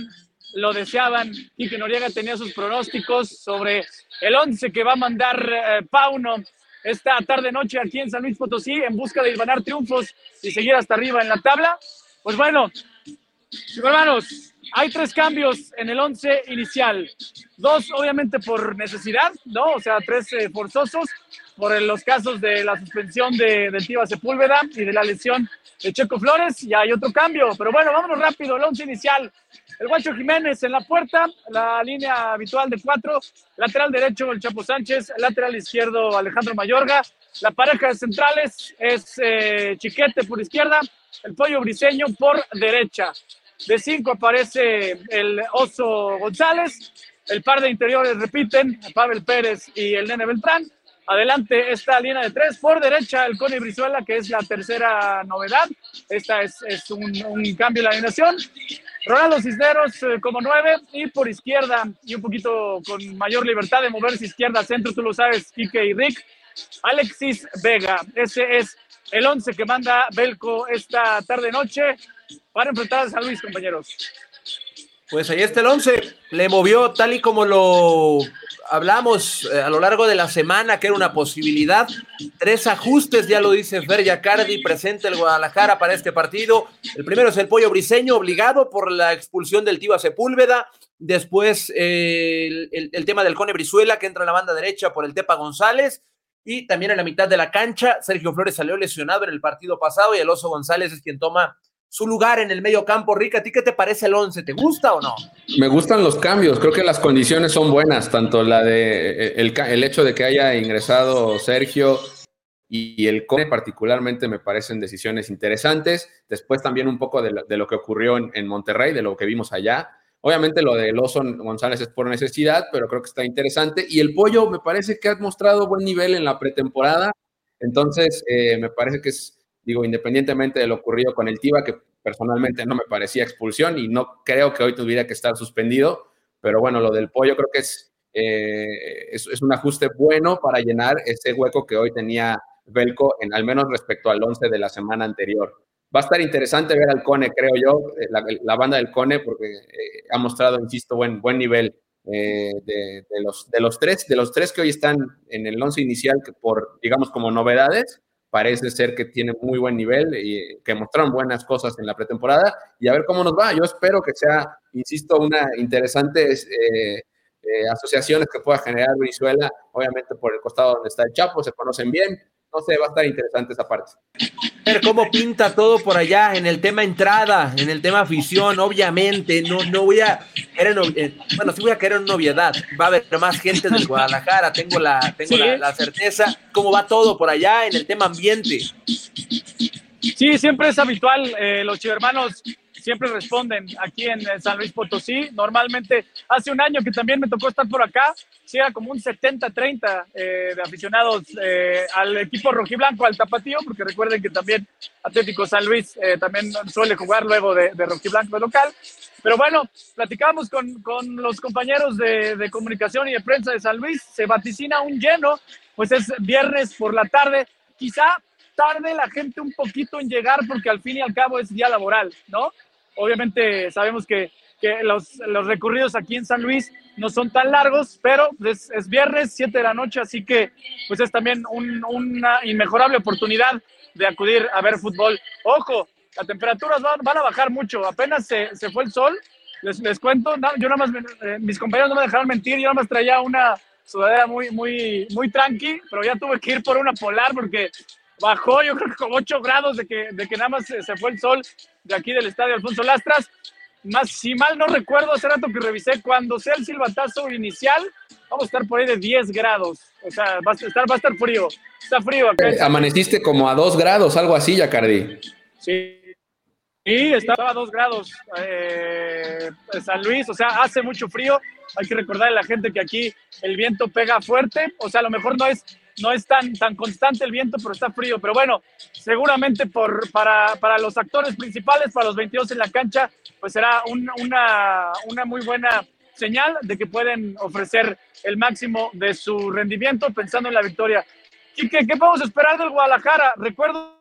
lo 0.56 0.74
deseaban. 0.74 1.31
que 1.57 1.77
Noriega 1.77 2.10
tenía 2.10 2.36
sus 2.36 2.54
pronósticos 2.54 3.30
sobre 3.30 3.86
el 4.19 4.36
11 4.36 4.69
que 4.74 4.83
va 4.83 4.94
a 4.94 4.98
mandar 4.98 5.50
eh, 5.50 5.86
Pauno 5.89 6.36
esta 6.83 7.18
tarde-noche 7.25 7.80
aquí 7.80 8.00
en 8.00 8.10
San 8.10 8.21
Luis 8.21 8.38
Potosí 8.38 8.74
en 8.74 8.95
busca 8.95 9.24
de 9.24 9.36
ganar 9.36 9.63
triunfos 9.63 10.13
y 10.42 10.51
seguir 10.51 10.75
hasta 10.75 10.95
arriba 10.95 11.21
en 11.21 11.30
la 11.30 11.38
tabla. 11.38 11.77
Pues 12.21 12.36
bueno, 12.36 12.69
hermanos, 13.77 14.53
hay 14.73 14.89
tres 14.89 15.13
cambios 15.13 15.71
en 15.77 15.89
el 15.89 15.99
11 15.99 16.43
inicial. 16.47 17.09
Dos, 17.57 17.89
obviamente, 17.91 18.39
por 18.39 18.75
necesidad, 18.75 19.31
¿no? 19.45 19.73
O 19.73 19.79
sea, 19.79 19.97
tres 20.05 20.31
eh, 20.33 20.49
forzosos 20.49 21.09
por 21.55 21.79
los 21.81 22.03
casos 22.03 22.39
de 22.39 22.63
la 22.63 22.79
suspensión 22.79 23.35
de, 23.35 23.69
de 23.71 23.79
Tiva 23.79 24.05
Sepúlveda 24.05 24.61
y 24.71 24.85
de 24.85 24.93
la 24.93 25.03
lesión 25.03 25.49
de 25.83 25.91
Checo 25.91 26.19
Flores. 26.19 26.63
Y 26.63 26.73
hay 26.73 26.91
otro 26.91 27.11
cambio. 27.11 27.49
Pero 27.57 27.71
bueno, 27.71 27.91
vámonos 27.91 28.19
rápido. 28.19 28.55
El 28.55 28.63
11 28.63 28.83
inicial. 28.83 29.31
El 29.79 29.87
Guacho 29.87 30.13
Jiménez 30.13 30.61
en 30.63 30.73
la 30.73 30.81
puerta, 30.81 31.27
la 31.49 31.81
línea 31.83 32.33
habitual 32.33 32.69
de 32.69 32.81
cuatro. 32.81 33.19
Lateral 33.55 33.91
derecho, 33.91 34.31
el 34.31 34.39
Chapo 34.39 34.63
Sánchez. 34.63 35.13
Lateral 35.17 35.55
izquierdo, 35.55 36.17
Alejandro 36.17 36.53
Mayorga. 36.53 37.01
La 37.41 37.51
pareja 37.51 37.87
de 37.87 37.95
centrales 37.95 38.75
es 38.77 39.19
eh, 39.23 39.75
Chiquete 39.77 40.23
por 40.25 40.41
izquierda, 40.41 40.81
el 41.23 41.35
Pollo 41.35 41.61
Briseño 41.61 42.07
por 42.17 42.43
derecha. 42.53 43.13
De 43.67 43.77
cinco 43.77 44.11
aparece 44.11 45.00
el 45.09 45.41
Oso 45.53 46.17
González. 46.19 46.91
El 47.27 47.44
par 47.44 47.61
de 47.61 47.69
interiores 47.69 48.17
repiten, 48.17 48.79
Pavel 48.94 49.23
Pérez 49.23 49.69
y 49.75 49.94
el 49.94 50.07
Nene 50.07 50.25
Beltrán. 50.25 50.65
Adelante 51.06 51.71
esta 51.71 52.00
línea 52.00 52.23
de 52.23 52.31
tres. 52.31 52.57
Por 52.57 52.79
derecha 52.79 53.25
el 53.25 53.38
Cone 53.38 53.59
Brizuela, 53.59 54.03
que 54.06 54.17
es 54.17 54.29
la 54.29 54.39
tercera 54.39 55.23
novedad. 55.23 55.67
Esta 56.07 56.41
es, 56.41 56.61
es 56.67 56.89
un, 56.91 57.11
cambio 57.57 57.81
en 57.81 57.85
la 57.85 57.89
alineación. 57.89 58.38
Ronaldo 59.06 59.41
Cisneros 59.41 60.03
eh, 60.03 60.19
como 60.21 60.39
nueve. 60.39 60.77
Y 60.94 61.07
por 61.07 61.27
izquierda, 61.27 61.83
y 62.03 62.15
un 62.15 62.21
poquito 62.21 62.79
con 62.85 63.17
mayor 63.17 63.45
libertad 63.45 63.81
de 63.81 63.89
moverse 63.89 64.25
izquierda, 64.25 64.63
centro, 64.63 64.94
tú 64.94 65.01
lo 65.01 65.13
sabes, 65.13 65.51
Quique 65.51 65.83
y 65.83 65.94
Rick. 65.94 66.23
Alexis 66.83 67.47
Vega. 67.63 68.01
Ese 68.15 68.57
es 68.57 68.77
el 69.11 69.25
once 69.25 69.53
que 69.53 69.65
manda 69.65 70.07
Belco 70.15 70.67
esta 70.67 71.21
tarde-noche 71.23 71.97
para 72.51 72.69
enfrentar 72.69 73.07
a 73.07 73.09
San 73.09 73.25
Luis, 73.25 73.41
compañeros. 73.41 73.95
Pues 75.09 75.29
ahí 75.31 75.41
está 75.41 75.61
el 75.61 75.67
11. 75.67 76.17
Le 76.31 76.49
movió 76.49 76.91
tal 76.91 77.13
y 77.13 77.19
como 77.19 77.43
lo 77.43 78.19
hablamos 78.69 79.49
eh, 79.51 79.61
a 79.61 79.69
lo 79.69 79.79
largo 79.79 80.05
de 80.05 80.13
la 80.13 80.27
semana, 80.27 80.79
que 80.79 80.87
era 80.87 80.95
una 80.95 81.13
posibilidad. 81.13 81.87
Tres 82.37 82.67
ajustes, 82.67 83.27
ya 83.27 83.41
lo 83.41 83.51
dice 83.51 83.81
Fer 83.81 84.03
Yacardi, 84.03 84.61
presente 84.61 85.07
el 85.07 85.15
Guadalajara 85.15 85.79
para 85.79 85.93
este 85.93 86.11
partido. 86.11 86.67
El 86.95 87.05
primero 87.05 87.29
es 87.29 87.37
el 87.37 87.47
Pollo 87.47 87.71
Briseño, 87.71 88.17
obligado 88.17 88.69
por 88.69 88.91
la 88.91 89.13
expulsión 89.13 89.65
del 89.65 89.79
Tiva 89.79 89.97
Sepúlveda. 89.97 90.69
Después 90.99 91.71
eh, 91.75 92.69
el, 92.71 93.05
tema 93.05 93.23
del 93.23 93.33
Cone 93.33 93.53
Brizuela, 93.53 93.97
que 93.97 94.05
entra 94.05 94.23
en 94.23 94.27
la 94.27 94.33
banda 94.33 94.53
derecha 94.53 94.93
por 94.93 95.05
el 95.05 95.13
Tepa 95.13 95.35
González. 95.35 96.03
Y 96.45 96.67
también 96.67 96.91
en 96.91 96.97
la 96.97 97.03
mitad 97.03 97.27
de 97.27 97.37
la 97.37 97.51
cancha, 97.51 97.97
Sergio 98.01 98.33
Flores 98.33 98.55
salió 98.55 98.77
lesionado 98.77 99.23
en 99.23 99.31
el 99.31 99.41
partido 99.41 99.77
pasado 99.77 100.15
y 100.15 100.19
el 100.19 100.29
Oso 100.29 100.49
González 100.49 100.93
es 100.93 101.01
quien 101.01 101.19
toma 101.19 101.57
su 101.89 102.06
lugar 102.06 102.39
en 102.39 102.51
el 102.51 102.62
medio 102.62 102.86
campo. 102.86 103.15
Rica, 103.15 103.39
¿a 103.39 103.44
ti 103.44 103.51
qué 103.51 103.63
te 103.63 103.74
parece 103.74 104.06
el 104.06 104.13
11? 104.13 104.44
¿Te 104.44 104.53
gusta 104.53 104.94
o 104.94 105.01
no? 105.01 105.15
Me 105.57 105.68
gustan 105.68 106.03
los 106.03 106.15
cambios, 106.15 106.59
creo 106.59 106.71
que 106.71 106.83
las 106.83 107.00
condiciones 107.00 107.51
son 107.51 107.71
buenas, 107.71 108.09
tanto 108.12 108.44
la 108.44 108.63
de 108.63 109.33
el, 109.33 109.83
hecho 109.83 110.03
de 110.03 110.13
que 110.13 110.24
haya 110.24 110.56
ingresado 110.56 111.39
Sergio 111.39 112.00
y, 112.69 113.07
el 113.07 113.25
Cone 113.25 113.47
particularmente 113.47 114.27
me 114.27 114.39
parecen 114.39 114.80
decisiones 114.80 115.31
interesantes. 115.31 116.07
Después 116.30 116.62
también 116.62 116.88
un 116.88 117.00
poco 117.00 117.21
de, 117.24 117.31
lo 117.31 117.68
que 117.68 117.75
ocurrió 117.75 118.18
en, 118.18 118.47
Monterrey, 118.47 118.94
de 118.94 119.01
lo 119.01 119.18
que 119.18 119.25
vimos 119.25 119.51
allá. 119.51 119.89
Obviamente 120.21 120.62
lo 120.62 120.75
de 120.75 120.94
Lawson 120.94 121.38
González 121.38 121.81
es 121.81 121.88
por 121.88 122.07
necesidad, 122.07 122.68
pero 122.71 122.88
creo 122.88 123.01
que 123.01 123.07
está 123.07 123.24
interesante. 123.24 123.85
Y 123.89 124.00
el 124.00 124.13
pollo 124.13 124.47
me 124.51 124.59
parece 124.59 125.00
que 125.00 125.09
ha 125.09 125.15
mostrado 125.15 125.68
buen 125.68 125.83
nivel 125.83 126.13
en 126.13 126.25
la 126.25 126.38
pretemporada. 126.38 127.12
Entonces, 127.59 128.24
eh, 128.27 128.57
me 128.57 128.69
parece 128.69 129.01
que 129.01 129.09
es 129.09 129.38
digo, 129.63 129.85
independientemente 129.85 130.59
de 130.59 130.67
lo 130.67 130.75
ocurrido 130.75 131.13
con 131.13 131.27
el 131.27 131.39
Tiva, 131.39 131.63
que 131.63 131.75
personalmente 132.01 132.65
no 132.65 132.75
me 132.75 132.83
parecía 132.89 133.23
expulsión 133.23 133.77
y 133.77 133.88
no 133.88 134.21
creo 134.25 134.53
que 134.53 134.63
hoy 134.63 134.75
tuviera 134.75 135.06
que 135.06 135.13
estar 135.13 135.35
suspendido, 135.35 136.07
pero 136.41 136.59
bueno, 136.59 136.79
lo 136.79 136.91
del 136.91 137.09
pollo 137.09 137.35
creo 137.35 137.50
que 137.51 137.59
es, 137.59 137.91
eh, 138.13 139.09
es, 139.11 139.41
un 139.41 139.53
ajuste 139.53 139.89
bueno 139.97 140.39
para 140.41 140.59
llenar 140.59 140.97
ese 141.06 141.33
hueco 141.33 141.65
que 141.65 141.77
hoy 141.77 141.91
tenía 141.91 142.41
Belco, 142.65 143.15
en, 143.19 143.33
al 143.33 143.44
menos 143.44 143.65
respecto 143.69 144.09
al 144.09 144.23
11 144.23 144.50
de 144.50 144.59
la 144.59 144.69
semana 144.69 145.06
anterior. 145.06 145.53
Va 145.94 146.01
a 146.01 146.03
estar 146.03 146.21
interesante 146.21 146.77
ver 146.77 146.89
al 146.89 147.03
Cone, 147.03 147.31
creo 147.31 147.51
yo, 147.56 147.94
eh, 148.00 148.07
la, 148.44 148.56
banda 148.56 148.77
del 148.77 148.91
Cone, 148.91 149.19
porque 149.19 149.47
eh, 149.47 150.03
ha 150.11 150.17
mostrado, 150.17 150.59
insisto, 150.59 150.95
buen, 150.95 151.21
buen 151.21 151.38
nivel 151.38 151.75
de, 152.06 153.06
los, 153.21 153.51
de, 153.51 153.59
los 153.59 153.77
tres, 153.77 154.07
de 154.07 154.15
los 154.15 154.31
tres 154.31 154.51
que 154.51 154.61
hoy 154.61 154.69
están 154.69 154.97
en 155.27 155.45
el 155.45 155.61
11 155.61 155.81
inicial, 155.81 156.17
que 156.25 156.33
por, 156.33 156.79
digamos, 156.81 157.11
como 157.11 157.29
novedades, 157.29 158.01
parece 158.29 158.69
ser 158.69 158.95
que 158.95 159.05
tiene 159.05 159.33
muy 159.41 159.57
buen 159.57 159.75
nivel 159.75 160.15
y 160.15 160.59
que 160.63 160.75
mostraron 160.75 161.11
buenas 161.11 161.43
cosas 161.45 161.77
en 161.79 161.85
la 161.85 161.95
pretemporada 161.95 162.55
y 162.79 162.87
a 162.87 162.93
ver 162.93 163.05
cómo 163.05 163.23
nos 163.23 163.33
va. 163.33 163.53
Yo 163.53 163.63
espero 163.63 164.01
que 164.01 164.13
sea, 164.13 164.57
insisto, 164.73 165.17
una 165.19 165.49
interesante 165.57 166.31
eh, 166.33 167.03
eh, 167.41 167.69
asociaciones 167.71 168.27
que 168.31 168.39
pueda 168.39 168.59
generar 168.59 168.95
Venezuela, 168.97 169.49
obviamente 169.71 170.15
por 170.15 170.33
el 170.33 170.41
costado 170.41 170.75
donde 170.75 170.89
está 170.89 171.03
el 171.03 171.13
Chapo, 171.13 171.43
se 171.43 171.51
conocen 171.53 171.89
bien, 171.89 172.19
no 172.53 172.61
sé, 172.61 172.77
va 172.77 172.85
a 172.85 172.89
estar 172.89 173.05
interesante 173.05 173.53
esa 173.53 173.67
parte. 173.67 173.91
Ver 174.69 174.81
cómo 174.83 175.10
pinta 175.10 175.54
todo 175.54 175.80
por 175.80 175.98
allá 175.98 176.36
en 176.36 176.45
el 176.45 176.60
tema 176.62 176.83
entrada, 176.83 177.54
en 177.57 177.69
el 177.69 177.81
tema 177.81 178.01
afición, 178.01 178.60
obviamente, 178.60 179.42
no, 179.42 179.63
no 179.66 179.83
voy 179.83 180.00
a 180.01 180.19
querer, 180.56 180.77
eh, 180.95 181.18
bueno, 181.36 181.51
sí 181.54 181.62
voy 181.62 181.71
a 181.71 181.77
querer 181.77 182.01
novedad, 182.01 182.54
va 182.80 182.86
a 182.86 182.88
haber 182.89 183.06
más 183.19 183.39
gente 183.39 183.69
del 183.69 183.88
Guadalajara, 183.88 184.54
tengo 184.54 184.80
la, 184.80 185.13
tengo 185.18 185.38
la, 185.38 185.74
certeza, 185.74 186.38
cómo 186.51 186.71
va 186.71 186.86
todo 186.86 187.18
por 187.18 187.30
allá 187.30 187.66
en 187.66 187.75
el 187.75 187.86
tema 187.86 188.06
ambiente. 188.06 188.60
Sí, 190.01 190.38
siempre 190.38 190.69
es 190.69 190.80
habitual, 190.80 191.33
eh, 191.40 191.64
los 191.64 191.80
chivermanos 191.80 192.44
siempre 192.80 193.09
responden 193.09 193.68
aquí 193.80 194.06
en 194.06 194.21
San 194.42 194.57
Luis 194.57 194.71
Potosí. 194.71 195.30
Normalmente, 195.33 196.06
hace 196.28 196.52
un 196.52 196.62
año 196.62 196.81
que 196.83 196.92
también 196.92 197.19
me 197.19 197.28
tocó 197.28 197.50
estar 197.50 197.68
por 197.68 197.83
acá, 197.83 198.14
sí 198.45 198.57
como 198.74 198.92
un 198.92 199.00
70-30 199.00 200.06
eh, 200.14 200.54
de 200.56 200.62
aficionados 200.62 201.24
eh, 201.42 201.86
al 201.94 202.18
equipo 202.18 202.52
rojiblanco, 202.52 203.06
al 203.06 203.16
tapatío, 203.16 203.59
porque 203.64 203.83
recuerden 203.83 204.21
que 204.21 204.30
también 204.30 204.68
Atlético 205.04 205.45
San 205.45 205.66
Luis 205.66 205.98
eh, 206.02 206.18
también 206.18 206.52
suele 206.68 206.95
jugar 206.95 207.26
luego 207.26 207.54
de, 207.54 207.71
de 207.74 207.86
rojiblanco 207.86 208.36
de 208.36 208.40
local. 208.40 208.69
Pero 209.21 209.38
bueno, 209.38 209.69
platicamos 209.95 210.50
con, 210.50 210.81
con 210.81 211.16
los 211.16 211.40
compañeros 211.40 211.98
de, 211.98 212.36
de, 212.36 212.50
comunicación 212.50 213.07
y 213.07 213.14
de 213.14 213.21
prensa 213.21 213.52
de 213.52 213.59
San 213.59 213.78
Luis, 213.78 214.02
se 214.02 214.26
vaticina 214.26 214.81
un 214.81 215.00
lleno, 215.00 215.40
pues 215.76 215.92
es 215.92 216.12
viernes 216.19 216.74
por 216.74 216.94
la 216.94 217.06
tarde, 217.06 217.48
quizá 217.78 218.18
tarde 218.56 218.94
la 218.94 219.09
gente 219.09 219.40
un 219.40 219.54
poquito 219.54 220.00
en 220.00 220.09
llegar 220.09 220.40
porque 220.48 220.69
al 220.69 220.81
fin 220.81 220.98
y 220.98 221.02
al 221.02 221.14
cabo 221.14 221.40
es 221.40 221.50
día 221.50 221.69
laboral, 221.69 222.14
¿no? 222.28 222.52
Obviamente 222.99 223.71
sabemos 223.71 224.06
que, 224.06 224.31
que 224.59 224.83
los, 224.83 225.15
los, 225.27 225.47
recorridos 225.47 225.95
aquí 225.95 226.18
en 226.18 226.25
San 226.25 226.41
Luis 226.41 226.71
no 226.97 227.09
son 227.09 227.31
tan 227.31 227.49
largos, 227.49 227.99
pero 228.03 228.29
es, 228.45 228.69
es 228.71 228.89
viernes, 228.89 229.33
7 229.33 229.57
de 229.57 229.63
la 229.63 229.73
noche, 229.73 230.01
así 230.01 230.25
que 230.25 230.51
pues 230.87 230.99
es 230.99 231.11
también 231.11 231.44
un, 231.49 231.81
una 231.87 232.39
inmejorable 232.44 232.97
oportunidad 232.97 233.61
de 233.94 234.06
acudir 234.06 234.47
a 234.53 234.61
ver 234.61 234.77
fútbol. 234.77 235.19
Ojo, 235.45 235.87
las 236.18 236.27
temperaturas 236.27 236.81
van, 236.81 236.99
van 237.01 237.18
a 237.18 237.23
bajar 237.23 237.49
mucho, 237.49 237.85
apenas 237.85 238.27
se, 238.27 238.53
se, 238.56 238.69
fue 238.69 238.83
el 238.83 238.91
sol, 238.91 239.18
les, 239.61 239.79
les 239.79 239.97
cuento, 239.97 240.35
yo 240.57 240.69
nada 240.69 240.85
más, 240.85 240.91
eh, 241.21 241.37
mis 241.39 241.57
compañeros 241.57 241.89
no 241.89 241.95
me 241.95 242.01
dejaron 242.01 242.27
mentir, 242.27 242.57
yo 242.57 242.63
nada 242.63 242.73
más 242.73 242.89
traía 242.89 243.21
una 243.21 243.56
sudadera 243.85 244.27
muy, 244.27 244.51
muy, 244.51 245.07
muy 245.11 245.31
tranqui, 245.31 245.81
pero 245.89 246.03
ya 246.03 246.15
tuve 246.15 246.39
que 246.39 246.51
ir 246.51 246.63
por 246.63 246.77
una 246.77 246.94
polar 246.94 247.31
porque 247.33 247.71
bajó 248.21 248.61
yo 248.61 248.75
creo 248.75 248.89
que 248.89 248.95
con 248.95 249.09
8 249.13 249.41
grados 249.41 249.77
de 249.77 249.87
que, 249.87 250.09
de 250.11 250.27
que 250.27 250.37
nada 250.37 250.49
más 250.49 250.65
se, 250.65 250.97
fue 250.97 251.11
el 251.11 251.19
sol 251.19 251.41
de 251.83 251.95
aquí 251.95 252.14
del 252.14 252.28
estadio 252.28 252.56
Alfonso 252.56 252.83
Lastras. 252.83 253.30
Más, 253.83 254.09
si 254.09 254.36
mal 254.36 254.57
no 254.57 254.68
recuerdo, 254.68 255.14
hace 255.14 255.30
rato 255.30 255.48
que 255.48 255.59
revisé, 255.59 256.02
cuando 256.02 256.38
sea 256.38 256.56
el 256.56 256.66
silbatazo 256.66 257.30
inicial, 257.30 257.81
vamos 258.30 258.44
a 258.44 258.45
estar 258.45 258.68
por 258.68 258.80
ahí 258.80 258.86
de 258.86 258.98
10 258.98 259.31
grados. 259.31 259.80
O 260.04 260.12
sea, 260.12 260.40
va 260.45 260.52
a 260.52 260.56
estar, 260.56 260.90
va 260.90 260.95
a 260.95 260.98
estar 260.98 261.16
frío. 261.16 261.48
Está 261.81 262.02
frío 262.02 262.30
acá. 262.30 262.50
Eh, 262.50 262.62
amaneciste 262.62 263.21
como 263.21 263.50
a 263.50 263.56
2 263.56 263.78
grados, 263.78 264.18
algo 264.18 264.36
así, 264.36 264.56
Yacardi. 264.56 265.19
Sí. 265.59 265.95
Sí, 266.86 267.14
estaba 267.14 267.52
a 267.52 267.54
2 267.54 267.71
grados 267.71 268.12
eh, 268.38 269.52
San 269.83 270.02
Luis, 270.02 270.28
o 270.30 270.33
sea, 270.33 270.48
hace 270.62 270.81
mucho 270.81 271.07
frío. 271.07 271.40
Hay 271.76 271.88
que 271.88 271.95
recordarle 271.95 272.38
a 272.38 272.42
la 272.42 272.48
gente 272.48 272.71
que 272.71 272.80
aquí 272.80 273.14
el 273.42 273.56
viento 273.56 273.88
pega 273.88 274.21
fuerte, 274.21 274.74
o 274.80 274.90
sea, 274.90 275.02
a 275.02 275.04
lo 275.04 275.09
mejor 275.09 275.38
no 275.38 275.45
es 275.45 275.64
no 276.01 276.11
es 276.11 276.25
tan, 276.25 276.53
tan 276.53 276.75
constante 276.75 277.23
el 277.23 277.31
viento, 277.31 277.57
pero 277.57 277.73
está 277.73 277.91
frío. 277.91 278.19
Pero 278.19 278.33
bueno, 278.33 278.61
seguramente 278.91 279.68
por, 279.68 280.09
para, 280.11 280.56
para 280.56 280.77
los 280.77 280.97
actores 280.97 281.35
principales, 281.35 281.94
para 281.94 282.07
los 282.07 282.15
22 282.15 282.51
en 282.51 282.57
la 282.57 282.69
cancha, 282.69 283.09
pues 283.39 283.53
será 283.53 283.83
una, 283.87 284.91
una 285.07 285.25
muy 285.25 285.41
buena 285.41 285.85
señal 286.13 286.57
de 286.61 286.77
que 286.77 286.85
pueden 286.85 287.35
ofrecer 287.39 287.97
el 288.23 288.37
máximo 288.37 288.89
de 288.94 289.13
su 289.13 289.49
rendimiento 289.49 290.09
pensando 290.11 290.49
en 290.49 290.56
la 290.56 290.61
victoria. 290.61 291.06
¿Y 291.56 291.69
qué, 291.69 291.79
qué 291.87 291.97
podemos 291.97 292.21
esperar 292.21 292.57
del 292.57 292.69
Guadalajara? 292.69 293.33
Recuerdo 293.37 293.98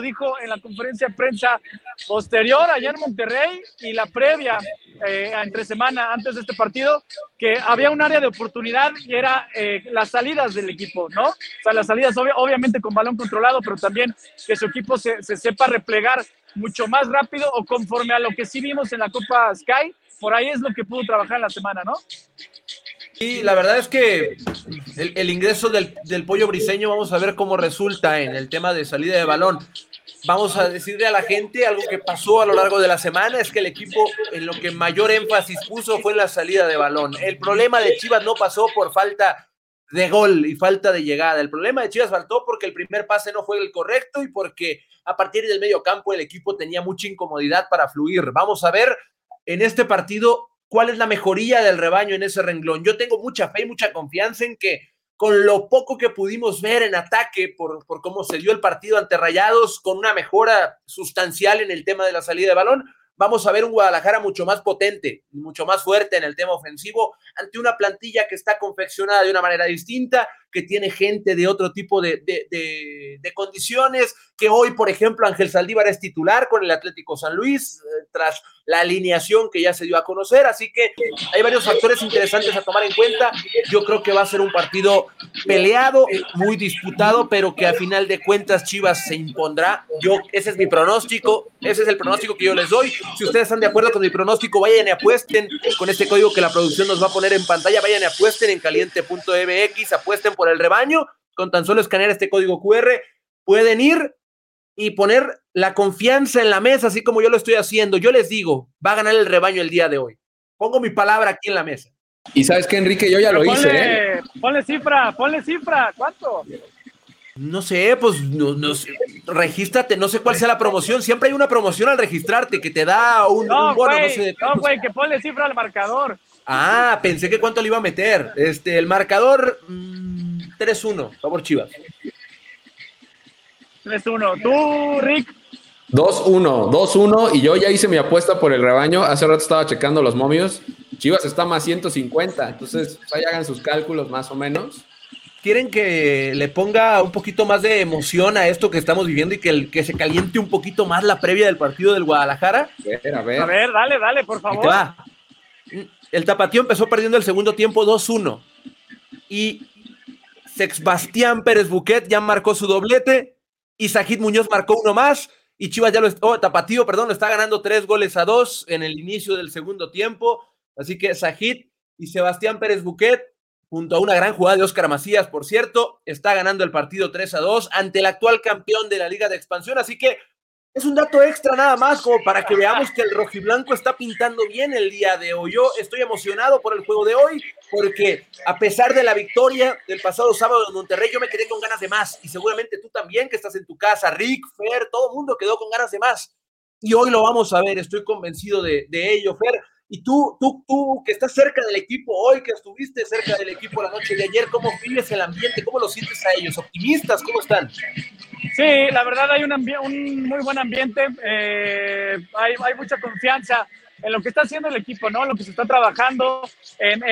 dijo 0.00 0.38
en 0.40 0.48
la 0.48 0.58
conferencia 0.58 1.08
de 1.08 1.14
prensa 1.14 1.60
posterior 2.06 2.70
allá 2.70 2.90
en 2.90 3.00
Monterrey 3.00 3.60
y 3.80 3.92
la 3.92 4.06
previa 4.06 4.58
eh, 5.06 5.32
entre 5.42 5.64
semana 5.64 6.12
antes 6.12 6.34
de 6.34 6.42
este 6.42 6.54
partido 6.54 7.02
que 7.38 7.58
había 7.58 7.90
un 7.90 8.00
área 8.00 8.20
de 8.20 8.26
oportunidad 8.26 8.92
y 9.04 9.14
era 9.14 9.48
eh, 9.54 9.82
las 9.90 10.10
salidas 10.10 10.54
del 10.54 10.70
equipo, 10.70 11.08
¿no? 11.10 11.28
O 11.28 11.62
sea, 11.62 11.72
las 11.72 11.86
salidas 11.86 12.14
obviamente 12.16 12.80
con 12.80 12.94
balón 12.94 13.16
controlado, 13.16 13.60
pero 13.60 13.76
también 13.76 14.14
que 14.46 14.56
su 14.56 14.66
equipo 14.66 14.96
se, 14.98 15.22
se 15.22 15.36
sepa 15.36 15.66
replegar 15.66 16.24
mucho 16.54 16.86
más 16.86 17.08
rápido 17.08 17.50
o 17.52 17.64
conforme 17.64 18.14
a 18.14 18.18
lo 18.18 18.30
que 18.30 18.44
sí 18.44 18.60
vimos 18.60 18.92
en 18.92 19.00
la 19.00 19.10
Copa 19.10 19.54
Sky, 19.54 19.94
por 20.20 20.34
ahí 20.34 20.48
es 20.48 20.60
lo 20.60 20.72
que 20.72 20.84
pudo 20.84 21.02
trabajar 21.02 21.36
en 21.36 21.42
la 21.42 21.50
semana, 21.50 21.82
¿no? 21.84 21.94
Sí, 23.22 23.40
la 23.40 23.54
verdad 23.54 23.78
es 23.78 23.86
que 23.86 24.36
el, 24.96 25.30
ingreso 25.30 25.68
del, 25.68 26.26
pollo 26.26 26.48
briseño, 26.48 26.88
vamos 26.88 27.12
a 27.12 27.18
ver 27.18 27.36
cómo 27.36 27.56
resulta 27.56 28.20
en 28.20 28.34
el 28.34 28.48
tema 28.48 28.74
de 28.74 28.84
salida 28.84 29.16
de 29.16 29.24
balón. 29.24 29.60
Vamos 30.26 30.56
a 30.56 30.68
decirle 30.68 31.06
a 31.06 31.12
la 31.12 31.22
gente 31.22 31.64
algo 31.64 31.82
que 31.88 32.00
pasó 32.00 32.42
a 32.42 32.46
lo 32.46 32.52
largo 32.52 32.80
de 32.80 32.88
la 32.88 32.98
semana, 32.98 33.38
es 33.38 33.52
que 33.52 33.60
el 33.60 33.66
equipo 33.66 34.10
en 34.32 34.44
lo 34.44 34.52
que 34.54 34.72
mayor 34.72 35.12
énfasis 35.12 35.56
puso 35.68 36.00
fue 36.00 36.10
en 36.10 36.18
la 36.18 36.26
salida 36.26 36.66
de 36.66 36.76
balón. 36.76 37.14
El 37.22 37.38
problema 37.38 37.78
de 37.78 37.96
Chivas 37.96 38.24
no 38.24 38.34
pasó 38.34 38.66
por 38.74 38.92
falta 38.92 39.48
de 39.92 40.10
gol 40.10 40.44
y 40.44 40.56
falta 40.56 40.90
de 40.90 41.04
llegada. 41.04 41.40
El 41.40 41.48
problema 41.48 41.82
de 41.82 41.90
Chivas 41.90 42.10
faltó 42.10 42.42
porque 42.44 42.66
el 42.66 42.72
primer 42.72 43.06
pase 43.06 43.30
no 43.30 43.44
fue 43.44 43.58
el 43.58 43.70
correcto 43.70 44.24
y 44.24 44.32
porque 44.32 44.80
a 45.04 45.16
partir 45.16 45.46
del 45.46 45.60
medio 45.60 45.80
campo 45.84 46.12
el 46.12 46.18
equipo 46.18 46.56
tenía 46.56 46.82
mucha 46.82 47.06
incomodidad 47.06 47.68
para 47.70 47.88
fluir. 47.88 48.32
Vamos 48.32 48.64
a 48.64 48.72
ver 48.72 48.98
en 49.46 49.62
este 49.62 49.84
partido 49.84 50.48
cuál 50.72 50.88
es 50.88 50.96
la 50.96 51.06
mejoría 51.06 51.60
del 51.60 51.76
rebaño 51.76 52.14
en 52.14 52.22
ese 52.22 52.40
renglón. 52.40 52.82
Yo 52.82 52.96
tengo 52.96 53.18
mucha 53.18 53.50
fe 53.50 53.60
y 53.60 53.66
mucha 53.66 53.92
confianza 53.92 54.46
en 54.46 54.56
que 54.56 54.88
con 55.18 55.44
lo 55.44 55.68
poco 55.68 55.98
que 55.98 56.08
pudimos 56.08 56.62
ver 56.62 56.82
en 56.82 56.94
ataque 56.94 57.52
por, 57.54 57.84
por 57.84 58.00
cómo 58.00 58.24
se 58.24 58.38
dio 58.38 58.52
el 58.52 58.60
partido 58.60 58.96
ante 58.96 59.18
Rayados, 59.18 59.80
con 59.80 59.98
una 59.98 60.14
mejora 60.14 60.78
sustancial 60.86 61.60
en 61.60 61.70
el 61.70 61.84
tema 61.84 62.06
de 62.06 62.12
la 62.12 62.22
salida 62.22 62.48
de 62.48 62.54
balón, 62.54 62.84
vamos 63.16 63.46
a 63.46 63.52
ver 63.52 63.66
un 63.66 63.72
Guadalajara 63.72 64.20
mucho 64.20 64.46
más 64.46 64.62
potente, 64.62 65.24
mucho 65.30 65.66
más 65.66 65.84
fuerte 65.84 66.16
en 66.16 66.24
el 66.24 66.34
tema 66.34 66.52
ofensivo, 66.52 67.14
ante 67.36 67.58
una 67.58 67.76
plantilla 67.76 68.26
que 68.26 68.34
está 68.34 68.58
confeccionada 68.58 69.22
de 69.24 69.30
una 69.30 69.42
manera 69.42 69.66
distinta, 69.66 70.26
que 70.50 70.62
tiene 70.62 70.90
gente 70.90 71.36
de 71.36 71.46
otro 71.46 71.72
tipo 71.72 72.00
de, 72.00 72.22
de, 72.24 73.32
condiciones, 73.34 74.14
que 74.36 74.48
hoy, 74.48 74.72
por 74.72 74.88
ejemplo, 74.88 75.26
Ángel 75.26 75.50
Saldívar 75.50 75.86
es 75.86 76.00
titular 76.00 76.48
con 76.48 76.64
el 76.64 76.70
Atlético 76.70 77.16
San 77.16 77.36
Luis, 77.36 77.80
tras 78.12 78.42
la 78.64 78.80
alineación 78.80 79.48
que 79.52 79.60
ya 79.60 79.74
se 79.74 79.84
dio 79.84 79.96
a 79.96 80.04
conocer, 80.04 80.46
así 80.46 80.72
que 80.72 80.92
hay 81.32 81.42
varios 81.42 81.64
factores 81.64 82.00
interesantes 82.02 82.54
a 82.54 82.62
tomar 82.62 82.84
en 82.84 82.92
cuenta. 82.92 83.32
Yo 83.70 83.84
creo 83.84 84.02
que 84.02 84.12
va 84.12 84.22
a 84.22 84.26
ser 84.26 84.40
un 84.40 84.52
partido 84.52 85.08
peleado, 85.46 86.06
muy 86.34 86.56
disputado, 86.56 87.28
pero 87.28 87.54
que 87.56 87.66
a 87.66 87.74
final 87.74 88.06
de 88.06 88.20
cuentas 88.20 88.64
Chivas 88.64 89.06
se 89.06 89.16
impondrá. 89.16 89.86
Yo, 90.00 90.18
ese 90.30 90.50
es 90.50 90.56
mi 90.56 90.66
pronóstico, 90.66 91.50
ese 91.60 91.82
es 91.82 91.88
el 91.88 91.96
pronóstico 91.96 92.36
que 92.36 92.44
yo 92.44 92.54
les 92.54 92.70
doy. 92.70 92.92
Si 93.16 93.24
ustedes 93.24 93.44
están 93.44 93.60
de 93.60 93.66
acuerdo 93.66 93.90
con 93.90 94.02
mi 94.02 94.10
pronóstico, 94.10 94.60
vayan 94.60 94.86
y 94.86 94.90
apuesten 94.90 95.48
con 95.78 95.90
este 95.90 96.06
código 96.06 96.32
que 96.32 96.40
la 96.40 96.52
producción 96.52 96.86
nos 96.86 97.02
va 97.02 97.08
a 97.08 97.12
poner 97.12 97.32
en 97.32 97.44
pantalla, 97.44 97.80
vayan 97.80 98.02
y 98.02 98.04
apuesten 98.04 98.50
en 98.50 98.60
caliente.mx, 98.60 99.92
apuesten 99.92 100.34
por 100.34 100.48
el 100.48 100.58
rebaño, 100.58 101.06
con 101.34 101.50
tan 101.50 101.64
solo 101.64 101.80
escanear 101.80 102.10
este 102.10 102.30
código 102.30 102.60
QR, 102.60 103.02
pueden 103.44 103.80
ir 103.80 104.14
y 104.76 104.92
poner 104.92 105.40
la 105.52 105.74
confianza 105.74 106.40
en 106.40 106.50
la 106.50 106.60
mesa, 106.60 106.86
así 106.86 107.02
como 107.02 107.22
yo 107.22 107.28
lo 107.28 107.36
estoy 107.36 107.54
haciendo. 107.54 107.96
Yo 107.98 108.12
les 108.12 108.28
digo, 108.28 108.68
va 108.84 108.92
a 108.92 108.96
ganar 108.96 109.14
el 109.14 109.26
rebaño 109.26 109.60
el 109.60 109.70
día 109.70 109.88
de 109.88 109.98
hoy. 109.98 110.18
Pongo 110.56 110.80
mi 110.80 110.90
palabra 110.90 111.30
aquí 111.30 111.48
en 111.48 111.54
la 111.54 111.64
mesa. 111.64 111.90
Y 112.34 112.44
sabes 112.44 112.66
que 112.66 112.76
Enrique, 112.76 113.10
yo 113.10 113.18
ya 113.18 113.32
lo 113.32 113.44
hice. 113.44 113.70
¿eh? 113.72 114.20
Ponle 114.40 114.62
cifra, 114.62 115.12
ponle 115.12 115.42
cifra, 115.42 115.92
¿cuánto? 115.96 116.44
No 117.34 117.62
sé, 117.62 117.96
pues 117.98 118.20
no, 118.20 118.54
no 118.54 118.74
sé. 118.74 118.92
regístrate, 119.26 119.96
no 119.96 120.06
sé 120.08 120.20
cuál 120.20 120.36
sea 120.36 120.48
la 120.48 120.58
promoción. 120.58 121.02
Siempre 121.02 121.28
hay 121.28 121.34
una 121.34 121.48
promoción 121.48 121.88
al 121.88 121.98
registrarte 121.98 122.60
que 122.60 122.70
te 122.70 122.84
da 122.84 123.26
un, 123.26 123.46
no, 123.46 123.74
bono, 123.74 123.98
no 123.98 124.08
sé. 124.08 124.34
No, 124.40 124.60
güey, 124.60 124.80
que 124.80 124.90
ponle 124.90 125.20
cifra 125.20 125.46
al 125.46 125.54
marcador. 125.54 126.18
Ah, 126.46 126.98
pensé 127.02 127.30
que 127.30 127.40
cuánto 127.40 127.60
le 127.60 127.68
iba 127.68 127.78
a 127.78 127.82
meter. 127.82 128.32
Este, 128.36 128.78
el 128.78 128.86
marcador 128.86 129.60
3-1, 129.68 131.10
mm, 131.10 131.20
favor 131.20 131.42
Chivas. 131.42 131.70
3-1. 133.84 134.42
¿Tú, 134.42 135.00
Rick? 135.00 135.34
2-1, 135.92 136.70
2-1 136.70 137.30
y 137.34 137.42
yo 137.42 137.54
ya 137.56 137.70
hice 137.70 137.86
mi 137.86 137.98
apuesta 137.98 138.40
por 138.40 138.52
el 138.52 138.62
rebaño. 138.62 139.02
Hace 139.02 139.26
rato 139.26 139.42
estaba 139.42 139.66
checando 139.66 140.02
los 140.02 140.14
momios. 140.14 140.62
Chivas 140.98 141.24
está 141.24 141.44
más 141.44 141.64
150, 141.64 142.48
entonces 142.48 142.96
pues, 142.96 143.12
ahí 143.12 143.22
hagan 143.28 143.44
sus 143.44 143.60
cálculos 143.60 144.08
más 144.08 144.30
o 144.30 144.34
menos. 144.34 144.84
¿Quieren 145.42 145.70
que 145.70 146.32
le 146.34 146.48
ponga 146.48 147.02
un 147.02 147.10
poquito 147.10 147.44
más 147.44 147.62
de 147.62 147.80
emoción 147.80 148.36
a 148.36 148.46
esto 148.46 148.70
que 148.70 148.78
estamos 148.78 149.06
viviendo 149.06 149.34
y 149.34 149.38
que, 149.38 149.68
que 149.68 149.82
se 149.82 149.94
caliente 149.94 150.38
un 150.38 150.48
poquito 150.48 150.86
más 150.86 151.02
la 151.02 151.18
previa 151.20 151.46
del 151.46 151.58
partido 151.58 151.92
del 151.92 152.04
Guadalajara? 152.04 152.70
A 152.80 152.98
ver, 153.02 153.14
a 153.14 153.22
ver. 153.22 153.42
A 153.42 153.46
ver, 153.46 153.72
dale, 153.72 153.98
dale, 153.98 154.24
por 154.24 154.40
favor. 154.40 154.72
El 156.12 156.24
Tapatío 156.24 156.60
empezó 156.60 156.88
perdiendo 156.88 157.16
el 157.16 157.24
segundo 157.24 157.54
tiempo 157.54 157.84
2-1 157.84 158.40
y 159.28 159.66
Sebastián 160.54 161.42
Pérez 161.42 161.68
Buquet 161.68 162.06
ya 162.06 162.20
marcó 162.20 162.54
su 162.54 162.66
doblete 162.66 163.34
y 163.76 163.88
Sajid 163.88 164.20
Muñoz 164.20 164.48
marcó 164.50 164.80
uno 164.80 164.94
más 164.94 165.30
y 165.58 165.70
Chivas 165.70 165.92
ya 165.92 166.00
lo 166.00 166.08
oh, 166.20 166.40
Tapatío, 166.40 166.84
perdón, 166.86 167.08
lo 167.08 167.12
está 167.12 167.28
ganando 167.28 167.62
tres 167.62 167.86
goles 167.86 168.16
a 168.16 168.24
dos 168.24 168.64
en 168.68 168.82
el 168.82 168.98
inicio 168.98 169.36
del 169.36 169.50
segundo 169.50 169.90
tiempo. 169.90 170.44
Así 170.76 170.98
que 170.98 171.14
Sajid 171.14 171.66
y 171.98 172.08
Sebastián 172.08 172.58
Pérez 172.58 172.82
Buquet, 172.82 173.22
junto 173.68 173.96
a 173.96 174.00
una 174.00 174.14
gran 174.14 174.34
jugada 174.34 174.56
de 174.56 174.64
Óscar 174.64 174.88
Macías, 174.88 175.28
por 175.28 175.44
cierto, 175.44 176.00
está 176.04 176.34
ganando 176.34 176.64
el 176.64 176.70
partido 176.70 177.12
3 177.12 177.34
a 177.34 177.40
2 177.40 177.68
ante 177.72 178.00
el 178.00 178.06
actual 178.06 178.40
campeón 178.40 178.88
de 178.88 178.98
la 178.98 179.08
Liga 179.08 179.28
de 179.28 179.36
Expansión. 179.36 179.78
Así 179.78 179.96
que 179.98 180.18
es 180.74 180.86
un 180.86 180.94
dato 180.94 181.22
extra 181.22 181.54
nada 181.54 181.76
más, 181.76 182.00
como 182.00 182.22
para 182.24 182.44
que 182.46 182.56
veamos 182.56 182.90
que 182.92 183.02
el 183.02 183.10
rojiblanco 183.10 183.74
está 183.74 183.94
pintando 183.94 184.42
bien 184.48 184.72
el 184.72 184.90
día 184.90 185.18
de 185.18 185.34
hoy. 185.34 185.52
Yo 185.52 185.70
estoy 185.78 186.00
emocionado 186.00 186.62
por 186.62 186.74
el 186.74 186.84
juego 186.84 187.04
de 187.04 187.14
hoy, 187.14 187.42
porque 187.70 188.26
a 188.46 188.58
pesar 188.58 188.94
de 188.94 189.02
la 189.02 189.12
victoria 189.12 189.78
del 189.86 190.00
pasado 190.00 190.32
sábado 190.32 190.64
en 190.68 190.74
Monterrey, 190.74 191.10
yo 191.12 191.20
me 191.20 191.28
quedé 191.28 191.46
con 191.46 191.60
ganas 191.60 191.78
de 191.78 191.88
más. 191.88 192.18
Y 192.22 192.28
seguramente 192.28 192.78
tú 192.78 192.88
también, 192.88 193.28
que 193.28 193.36
estás 193.36 193.54
en 193.54 193.66
tu 193.66 193.76
casa, 193.76 194.10
Rick, 194.12 194.46
Fer, 194.56 194.88
todo 194.90 195.10
el 195.10 195.14
mundo 195.14 195.36
quedó 195.38 195.58
con 195.58 195.68
ganas 195.68 195.90
de 195.90 195.98
más. 195.98 196.34
Y 196.80 196.94
hoy 196.94 197.10
lo 197.10 197.22
vamos 197.22 197.52
a 197.52 197.60
ver, 197.60 197.78
estoy 197.78 198.02
convencido 198.02 198.62
de, 198.62 198.86
de 198.88 199.12
ello, 199.12 199.36
Fer. 199.36 199.60
Y 199.90 200.02
tú, 200.02 200.38
tú, 200.40 200.64
tú, 200.66 201.02
que 201.04 201.12
estás 201.12 201.34
cerca 201.34 201.60
del 201.66 201.76
equipo 201.76 202.14
hoy, 202.16 202.42
que 202.42 202.52
estuviste 202.52 203.04
cerca 203.04 203.36
del 203.36 203.50
equipo 203.50 203.82
la 203.82 203.90
noche 203.90 204.16
de 204.16 204.24
ayer, 204.24 204.48
¿cómo 204.50 204.70
vives 204.82 205.12
el 205.12 205.20
ambiente? 205.20 205.62
¿Cómo 205.62 205.78
lo 205.78 205.86
sientes 205.86 206.24
a 206.24 206.30
ellos? 206.32 206.56
¿Optimistas? 206.56 207.22
¿Cómo 207.22 207.40
están? 207.40 207.70
Sí, 208.54 208.90
la 208.90 209.02
verdad 209.04 209.30
hay 209.30 209.44
un, 209.44 210.28
muy 210.28 210.42
buen 210.42 210.58
ambiente, 210.58 211.06
eh, 211.24 212.18
hay, 212.34 212.74
mucha 212.76 213.00
confianza 213.00 213.66
en 214.02 214.12
lo 214.12 214.20
que 214.20 214.28
está 214.28 214.42
haciendo 214.42 214.68
el 214.68 214.76
equipo, 214.76 215.08
¿no? 215.08 215.24
Lo 215.24 215.34
que 215.34 215.44
se 215.44 215.50
está 215.50 215.64
trabajando, 215.64 216.42
en, 216.78 217.02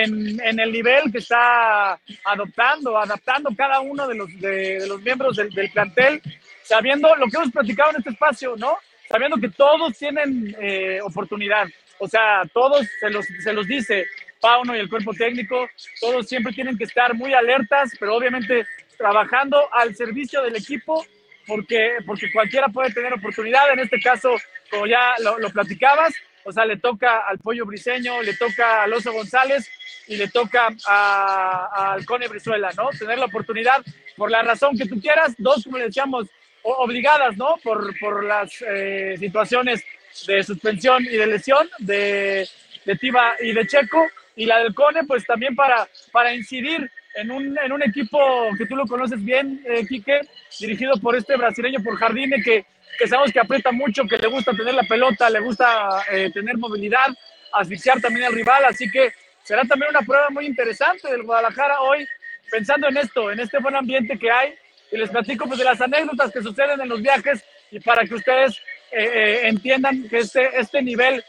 el 0.61 0.73
nivel 0.73 1.11
que 1.11 1.19
está 1.19 1.99
adoptando, 2.25 2.99
adaptando 2.99 3.51
cada 3.57 3.81
uno 3.81 4.07
de 4.07 4.15
los, 4.17 4.41
de, 4.41 4.87
los 4.87 5.01
miembros 5.01 5.37
del, 5.37 5.51
del, 5.51 5.71
plantel, 5.71 6.21
sabiendo 6.63 7.15
lo 7.17 7.27
que 7.27 7.37
hemos 7.37 7.53
platicado 7.53 7.91
en 7.91 7.97
este 7.97 8.11
espacio, 8.11 8.55
¿no? 8.57 8.77
Sabiendo 9.09 9.39
que 9.39 9.49
todos 9.49 9.97
tienen 9.97 10.55
eh, 10.61 11.01
oportunidad, 11.03 11.69
o 11.99 12.07
sea, 12.07 12.43
todos 12.53 12.87
se 13.01 13.09
los, 13.09 13.25
se 13.43 13.53
los 13.53 13.67
dice 13.67 14.07
Pauno 14.41 14.77
y 14.77 14.79
el 14.79 14.89
cuerpo 14.89 15.13
técnico, 15.15 15.69
todos 16.01 16.29
siempre 16.29 16.53
tienen 16.53 16.77
que 16.77 16.85
estar 16.85 17.15
muy 17.15 17.33
alertas, 17.33 17.93
pero 17.99 18.15
obviamente 18.15 18.67
trabajando 18.97 19.73
al 19.73 19.95
servicio 19.97 20.43
del 20.43 20.57
equipo, 20.57 21.05
porque, 21.51 21.97
porque 22.07 22.31
cualquiera 22.31 22.69
puede 22.69 22.93
tener 22.93 23.13
oportunidad. 23.13 23.73
En 23.73 23.81
este 23.81 24.01
caso, 24.01 24.37
como 24.71 24.87
ya 24.87 25.15
lo, 25.19 25.37
lo 25.41 25.51
platicabas, 25.51 26.15
o 26.45 26.53
sea, 26.53 26.65
le 26.65 26.77
toca 26.77 27.27
al 27.27 27.39
Pollo 27.39 27.67
Briseño, 27.67 28.23
le 28.23 28.35
toca 28.35 28.85
al 28.85 28.93
Oso 28.93 29.13
González 29.13 29.69
y 30.07 30.17
le 30.17 30.29
toca 30.29 30.69
al 30.87 32.07
Cone 32.07 32.29
Brizuela, 32.29 32.71
¿no? 32.77 32.91
Tener 32.91 33.19
la 33.19 33.27
oportunidad 33.27 33.83
por 34.17 34.31
la 34.31 34.43
razón 34.43 34.79
que 34.79 34.87
tú 34.87 35.01
quieras, 35.01 35.35
dos, 35.39 35.65
como 35.65 35.79
le 35.79 35.87
decíamos, 35.87 36.29
obligadas, 36.63 37.37
¿no? 37.37 37.57
Por, 37.65 37.99
por 37.99 38.25
las 38.25 38.65
eh, 38.67 39.17
situaciones 39.19 39.85
de 40.29 40.45
suspensión 40.45 41.05
y 41.05 41.17
de 41.17 41.27
lesión 41.27 41.69
de, 41.79 42.49
de 42.85 42.97
Tiba 42.97 43.35
y 43.41 43.53
de 43.53 43.67
Checo, 43.67 44.07
y 44.37 44.47
la 44.47 44.61
del 44.61 44.73
Cone, 44.73 45.03
pues 45.05 45.27
también 45.27 45.57
para, 45.57 45.89
para 46.13 46.33
incidir 46.33 46.91
en 47.15 47.31
un, 47.31 47.59
en 47.59 47.73
un 47.73 47.83
equipo 47.83 48.19
que 48.57 48.67
tú 48.67 48.77
lo 48.77 48.87
conoces 48.87 49.23
bien, 49.25 49.63
eh, 49.67 49.87
Quique, 49.87 50.21
dirigido 50.59 50.95
por 51.01 51.17
este 51.17 51.37
brasileño, 51.37 51.83
por 51.83 51.97
Jardine, 51.97 52.43
que, 52.43 52.65
que 52.99 53.09
sabemos 53.09 53.33
que 53.33 53.41
aprieta 53.41 53.73
mucho, 53.73 54.05
que 54.05 54.19
le 54.19 54.29
gusta 54.29 54.53
tener 54.53 54.75
la 54.75 54.83
pelota, 54.85 55.29
le 55.31 55.41
gusta 55.41 56.05
eh, 56.11 56.31
tener 56.33 56.57
movilidad, 56.57 57.09
asfixiar 57.53 58.01
también 58.01 58.27
al 58.27 58.35
rival, 58.35 58.65
así 58.65 58.91
que 58.91 59.13
será 59.43 59.65
también 59.65 59.91
una 59.91 60.03
prueba 60.03 60.31
muy 60.31 60.47
interesante 60.47 61.11
del 61.11 61.23
Guadalajara 61.23 61.81
hoy 61.81 62.07
pensando 62.51 62.89
en 62.89 62.97
esto, 62.97 63.31
en 63.31 63.41
este 63.41 63.59
buen 63.59 63.77
ambiente 63.77 64.19
que 64.19 64.31
hay, 64.31 64.55
y 64.93 64.97
les 64.97 65.11
platico 65.11 65.47
pues 65.47 65.59
de 65.59 65.65
las 65.65 65.81
anécdotas 65.81 66.33
que 66.33 66.43
suceden 66.43 66.81
en 66.81 66.89
los 66.89 67.01
viajes 67.01 67.45
y 67.71 67.79
para 67.81 68.05
que 68.05 68.15
ustedes 68.15 68.59
eh, 68.91 69.05
eh, 69.05 69.41
entiendan 69.45 70.09
que 70.09 70.19
este, 70.19 70.49
este 70.59 70.83
nivel 70.83 71.25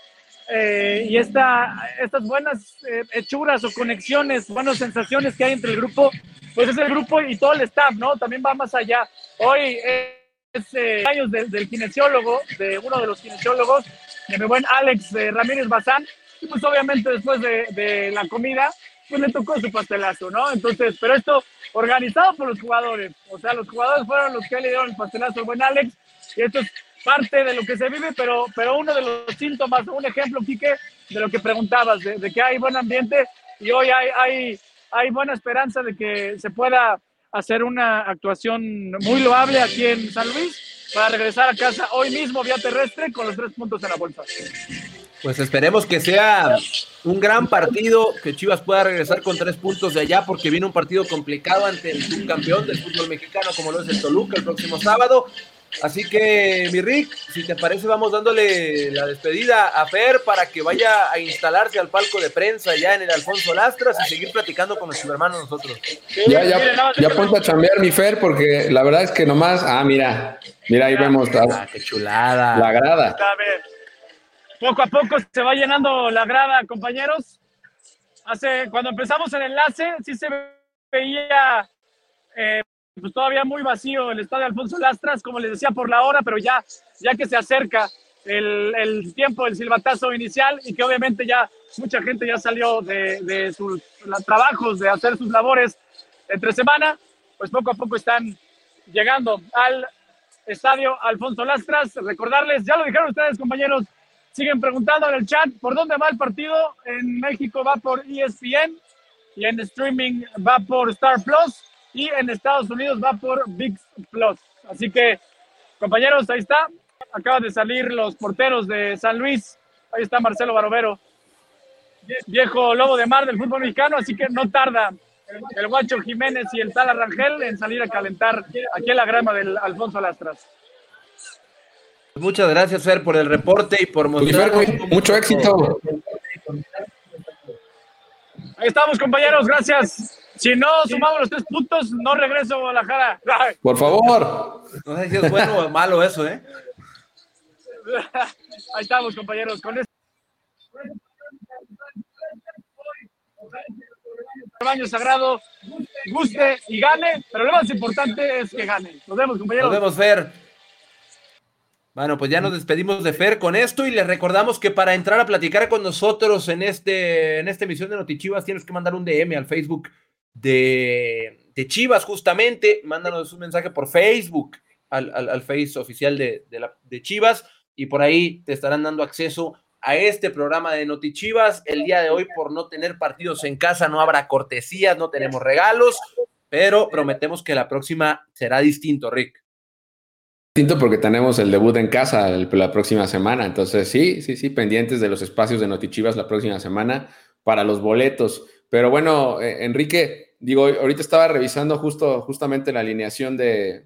eh, 0.53 1.05
y 1.09 1.17
esta, 1.17 1.89
estas 1.99 2.23
buenas 2.23 2.77
hechuras 3.13 3.63
o 3.63 3.71
conexiones, 3.71 4.47
buenas 4.49 4.77
sensaciones 4.77 5.35
que 5.35 5.45
hay 5.45 5.53
entre 5.53 5.71
el 5.71 5.77
grupo, 5.77 6.11
pues 6.53 6.69
es 6.69 6.77
el 6.77 6.89
grupo 6.89 7.21
y 7.21 7.37
todo 7.37 7.53
el 7.53 7.61
staff, 7.61 7.93
¿no? 7.95 8.17
También 8.17 8.43
va 8.45 8.53
más 8.53 8.73
allá. 8.75 9.07
Hoy 9.37 9.79
es 10.53 10.65
años 11.07 11.31
del 11.31 11.69
kinesiólogo, 11.69 12.41
de 12.57 12.77
uno 12.77 12.99
de 12.99 13.07
los 13.07 13.21
kinesiólogos, 13.21 13.85
de 14.27 14.37
mi 14.37 14.45
buen 14.45 14.65
Alex 14.69 15.11
Ramírez 15.31 15.67
Bazán, 15.67 16.05
y 16.41 16.47
pues 16.47 16.61
obviamente 16.63 17.09
después 17.09 17.39
de, 17.39 17.67
de 17.71 18.11
la 18.11 18.27
comida, 18.27 18.69
pues 19.07 19.21
le 19.21 19.31
tocó 19.31 19.59
su 19.59 19.71
pastelazo, 19.71 20.29
¿no? 20.29 20.51
Entonces, 20.51 20.97
pero 20.99 21.15
esto 21.15 21.43
organizado 21.73 22.33
por 22.33 22.47
los 22.47 22.59
jugadores, 22.59 23.13
o 23.29 23.39
sea, 23.39 23.53
los 23.53 23.69
jugadores 23.69 24.05
fueron 24.05 24.33
los 24.33 24.45
que 24.47 24.55
le 24.55 24.69
dieron 24.69 24.89
el 24.89 24.95
pastelazo 24.95 25.39
al 25.39 25.45
buen 25.45 25.61
Alex, 25.61 25.93
y 26.35 26.41
esto 26.41 26.59
es 26.59 26.71
parte 27.03 27.43
de 27.43 27.53
lo 27.53 27.63
que 27.63 27.77
se 27.77 27.89
vive, 27.89 28.09
pero, 28.15 28.45
pero 28.55 28.77
uno 28.77 28.93
de 28.93 29.01
los 29.01 29.35
síntomas, 29.37 29.87
un 29.87 30.05
ejemplo, 30.05 30.41
Quique, 30.45 30.75
de 31.09 31.19
lo 31.19 31.29
que 31.29 31.39
preguntabas, 31.39 31.99
de, 31.99 32.31
que 32.31 32.41
hay 32.41 32.57
buen 32.57 32.75
ambiente 32.75 33.27
y 33.59 33.71
hoy 33.71 33.89
hay, 33.89 34.09
hay, 34.15 34.59
hay 34.91 35.09
buena 35.09 35.33
esperanza 35.33 35.81
de 35.81 35.95
que 35.95 36.39
se 36.39 36.49
pueda 36.49 36.99
hacer 37.31 37.63
una 37.63 38.01
actuación 38.01 38.91
muy 38.91 39.21
loable 39.21 39.61
aquí 39.61 39.85
en 39.85 40.11
San 40.11 40.27
Luis 40.33 40.89
para 40.93 41.09
regresar 41.09 41.49
a 41.49 41.55
casa 41.55 41.87
hoy 41.91 42.09
mismo 42.09 42.43
vía 42.43 42.55
terrestre 42.55 43.11
con 43.11 43.25
los 43.25 43.35
tres 43.35 43.53
puntos 43.53 43.81
en 43.83 43.89
la 43.89 43.95
bolsa. 43.95 44.23
Pues 45.21 45.37
esperemos 45.37 45.85
que 45.85 45.99
sea 45.99 46.57
un 47.03 47.19
gran 47.19 47.47
partido, 47.47 48.07
que 48.23 48.35
Chivas 48.35 48.61
pueda 48.61 48.85
regresar 48.85 49.21
con 49.21 49.37
tres 49.37 49.55
puntos 49.55 49.93
de 49.93 50.01
allá, 50.01 50.25
porque 50.25 50.49
viene 50.49 50.65
un 50.65 50.71
partido 50.71 51.07
complicado 51.07 51.67
ante 51.67 51.91
el 51.91 52.03
subcampeón 52.03 52.65
del 52.65 52.79
fútbol 52.79 53.07
mexicano, 53.07 53.51
como 53.55 53.71
lo 53.71 53.81
es 53.83 53.89
el 53.89 54.01
Toluca, 54.01 54.37
el 54.37 54.43
próximo 54.43 54.79
sábado. 54.79 55.27
Así 55.81 56.07
que, 56.07 56.69
mi 56.71 56.81
Rick, 56.81 57.15
si 57.15 57.45
te 57.45 57.55
parece, 57.55 57.87
vamos 57.87 58.11
dándole 58.11 58.91
la 58.91 59.05
despedida 59.05 59.69
a 59.69 59.87
Fer 59.87 60.21
para 60.25 60.45
que 60.45 60.61
vaya 60.61 61.11
a 61.11 61.17
instalarse 61.17 61.79
al 61.79 61.87
palco 61.87 62.19
de 62.19 62.29
prensa 62.29 62.75
ya 62.75 62.95
en 62.95 63.03
el 63.03 63.11
Alfonso 63.11 63.53
Lastras 63.53 63.97
y 64.05 64.09
seguir 64.09 64.31
platicando 64.31 64.77
con 64.77 64.89
nuestro 64.89 65.11
hermano 65.11 65.39
nosotros. 65.39 65.79
Ya, 66.27 66.43
ya, 66.43 66.91
ya 66.97 67.09
ponte 67.09 67.37
a 67.37 67.41
chambear, 67.41 67.79
mi 67.79 67.91
Fer, 67.91 68.19
porque 68.19 68.67
la 68.69 68.83
verdad 68.83 69.03
es 69.03 69.11
que 69.11 69.25
nomás, 69.25 69.63
ah, 69.63 69.83
mira, 69.83 70.39
mira, 70.69 70.87
ahí 70.87 70.95
vemos. 70.95 71.29
Ah, 71.35 71.67
qué 71.71 71.79
chulada. 71.79 72.57
La 72.57 72.71
grada. 72.71 73.15
Poco 74.59 74.81
a 74.83 74.87
poco 74.87 75.15
se 75.33 75.41
va 75.41 75.55
llenando 75.55 76.11
la 76.11 76.25
grada, 76.25 76.61
compañeros. 76.67 77.39
Hace, 78.25 78.67
cuando 78.69 78.91
empezamos 78.91 79.33
el 79.33 79.41
enlace, 79.43 79.95
sí 80.05 80.15
se 80.15 80.27
veía 80.91 81.67
eh, 82.35 82.61
pues 82.99 83.13
todavía 83.13 83.43
muy 83.43 83.61
vacío 83.61 84.11
el 84.11 84.19
estadio 84.19 84.45
Alfonso 84.45 84.77
Lastras, 84.77 85.21
como 85.21 85.39
les 85.39 85.51
decía, 85.51 85.69
por 85.71 85.89
la 85.89 86.01
hora, 86.01 86.21
pero 86.21 86.37
ya, 86.37 86.63
ya 86.99 87.15
que 87.15 87.25
se 87.25 87.37
acerca 87.37 87.89
el, 88.25 88.73
el 88.75 89.13
tiempo 89.13 89.45
del 89.45 89.55
silbatazo 89.55 90.13
inicial 90.13 90.59
y 90.63 90.73
que 90.73 90.83
obviamente 90.83 91.25
ya 91.25 91.49
mucha 91.77 92.01
gente 92.01 92.27
ya 92.27 92.37
salió 92.37 92.81
de, 92.81 93.21
de 93.21 93.53
sus 93.53 93.81
trabajos, 94.25 94.79
de 94.79 94.89
hacer 94.89 95.17
sus 95.17 95.29
labores 95.29 95.77
entre 96.27 96.51
semana, 96.51 96.97
pues 97.37 97.49
poco 97.49 97.71
a 97.71 97.75
poco 97.75 97.95
están 97.95 98.37
llegando 98.91 99.41
al 99.53 99.87
estadio 100.45 101.01
Alfonso 101.01 101.45
Lastras. 101.45 101.95
Recordarles, 101.95 102.65
ya 102.65 102.75
lo 102.75 102.83
dijeron 102.83 103.09
ustedes, 103.09 103.37
compañeros, 103.37 103.85
Siguen 104.31 104.61
preguntando 104.61 105.09
en 105.09 105.15
el 105.15 105.25
chat 105.25 105.49
por 105.59 105.75
dónde 105.75 105.97
va 105.97 106.07
el 106.09 106.17
partido. 106.17 106.77
En 106.85 107.19
México 107.19 107.63
va 107.65 107.75
por 107.75 107.99
ESPN 108.05 108.77
y 109.35 109.45
en 109.45 109.59
streaming 109.59 110.23
va 110.47 110.57
por 110.59 110.89
Star 110.91 111.21
Plus 111.21 111.61
y 111.93 112.09
en 112.09 112.29
Estados 112.29 112.69
Unidos 112.69 112.99
va 113.03 113.13
por 113.13 113.43
VIX 113.47 113.81
Plus. 114.09 114.39
Así 114.69 114.89
que, 114.89 115.19
compañeros, 115.79 116.29
ahí 116.29 116.39
está. 116.39 116.67
Acaban 117.13 117.43
de 117.43 117.51
salir 117.51 117.91
los 117.91 118.15
porteros 118.15 118.67
de 118.67 118.95
San 118.97 119.17
Luis. 119.17 119.57
Ahí 119.91 120.03
está 120.03 120.19
Marcelo 120.19 120.53
Barovero, 120.53 120.99
viejo 122.27 122.73
lobo 122.73 122.95
de 122.95 123.05
mar 123.05 123.25
del 123.25 123.37
fútbol 123.37 123.61
mexicano. 123.61 123.97
Así 123.97 124.15
que 124.15 124.27
no 124.29 124.49
tarda 124.49 124.91
el 125.55 125.67
Guacho 125.67 125.99
Jiménez 125.99 126.45
y 126.53 126.61
el 126.61 126.73
Tal 126.73 126.95
Rangel 126.97 127.43
en 127.43 127.57
salir 127.57 127.81
a 127.81 127.87
calentar 127.87 128.45
aquí 128.73 128.91
en 128.91 128.95
la 128.95 129.05
grama 129.05 129.33
del 129.33 129.57
Alfonso 129.57 129.99
Lastras. 129.99 130.47
Muchas 132.15 132.49
gracias, 132.49 132.83
Fer, 132.83 133.03
por 133.03 133.15
el 133.15 133.25
reporte 133.25 133.77
y 133.79 133.85
por 133.85 134.09
mostrar. 134.09 134.51
mucho 134.89 135.15
éxito. 135.15 135.79
Ahí 138.57 138.67
estamos, 138.67 138.99
compañeros, 138.99 139.47
gracias. 139.47 140.20
Si 140.41 140.55
no 140.55 140.67
sumamos 140.87 141.19
los 141.19 141.29
tres 141.29 141.43
puntos, 141.47 141.91
no 141.91 142.15
regreso 142.15 142.55
a 142.55 142.57
Guadalajara. 142.57 143.21
Por 143.61 143.77
favor. 143.77 144.63
No 144.83 144.97
sé 144.97 145.09
si 145.11 145.17
es 145.17 145.29
bueno 145.29 145.59
o 145.59 145.69
malo 145.69 146.01
eso, 146.01 146.27
¿eh? 146.27 146.41
Ahí 148.75 148.81
estamos, 148.81 149.15
compañeros. 149.15 149.61
Con 149.61 149.77
este 149.77 149.91
baño 154.65 154.87
sagrado, 154.87 155.39
guste 156.11 156.59
y 156.69 156.79
gane, 156.79 157.23
pero 157.31 157.43
lo 157.43 157.51
más 157.51 157.69
importante 157.69 158.39
es 158.39 158.49
que 158.49 158.65
gane. 158.65 158.99
Nos 159.05 159.15
vemos, 159.15 159.37
compañeros. 159.37 159.71
Nos 159.71 159.79
vemos, 159.79 159.95
Fer. 159.95 160.31
Bueno, 161.93 162.17
pues 162.17 162.31
ya 162.31 162.41
nos 162.41 162.53
despedimos 162.53 163.03
de 163.03 163.13
Fer 163.13 163.37
con 163.37 163.55
esto 163.55 163.85
y 163.85 163.91
les 163.91 164.07
recordamos 164.07 164.57
que 164.57 164.71
para 164.71 164.95
entrar 164.95 165.19
a 165.19 165.27
platicar 165.27 165.69
con 165.69 165.83
nosotros 165.83 166.49
en, 166.49 166.63
este, 166.63 167.37
en 167.39 167.47
esta 167.47 167.65
emisión 167.65 167.91
de 167.91 167.97
Notichivas 167.97 168.43
tienes 168.43 168.65
que 168.65 168.73
mandar 168.73 168.95
un 168.95 169.05
DM 169.05 169.37
al 169.37 169.45
Facebook 169.45 169.89
de, 170.33 171.51
de 171.55 171.67
Chivas 171.67 172.05
justamente, 172.05 172.81
mándanos 172.83 173.33
un 173.33 173.39
mensaje 173.39 173.71
por 173.71 173.87
Facebook 173.87 174.57
al, 174.89 175.11
al, 175.29 175.41
Face 175.41 175.77
oficial 175.77 176.17
de, 176.17 176.45
de, 176.49 176.59
la, 176.59 176.77
de 176.83 177.01
Chivas 177.01 177.45
y 177.75 177.85
por 177.85 178.01
ahí 178.01 178.43
te 178.43 178.53
estarán 178.53 178.83
dando 178.83 179.03
acceso 179.03 179.55
a 179.81 179.95
este 179.95 180.29
programa 180.29 180.73
de 180.73 180.85
Notichivas. 180.85 181.63
El 181.65 181.83
día 181.83 182.01
de 182.01 182.09
hoy, 182.09 182.27
por 182.35 182.51
no 182.51 182.67
tener 182.67 182.97
partidos 182.97 183.43
en 183.43 183.57
casa, 183.57 183.87
no 183.87 184.01
habrá 184.01 184.27
cortesías, 184.27 184.97
no 184.97 185.09
tenemos 185.09 185.41
regalos, 185.41 185.99
pero 186.49 186.89
prometemos 186.89 187.43
que 187.43 187.55
la 187.55 187.67
próxima 187.67 188.27
será 188.33 188.59
distinto, 188.59 189.09
Rick 189.09 189.41
distinto 190.53 190.77
porque 190.77 190.97
tenemos 190.97 191.39
el 191.39 191.49
debut 191.49 191.77
en 191.77 191.87
casa 191.87 192.29
la 192.29 192.71
próxima 192.73 193.07
semana. 193.07 193.45
Entonces, 193.45 193.87
sí, 193.87 194.21
sí, 194.21 194.35
sí, 194.35 194.49
pendientes 194.49 194.99
de 194.99 195.07
los 195.07 195.21
espacios 195.21 195.61
de 195.61 195.67
Notichivas 195.67 196.17
la 196.17 196.27
próxima 196.27 196.59
semana 196.59 197.07
para 197.43 197.63
los 197.63 197.81
boletos. 197.81 198.45
Pero 198.71 198.89
bueno, 198.89 199.41
eh, 199.41 199.65
Enrique, 199.65 200.35
digo, 200.39 200.65
ahorita 200.65 201.01
estaba 201.01 201.27
revisando 201.27 201.77
justo, 201.77 202.21
justamente 202.21 202.71
la 202.71 202.79
alineación 202.79 203.35
de, 203.35 203.83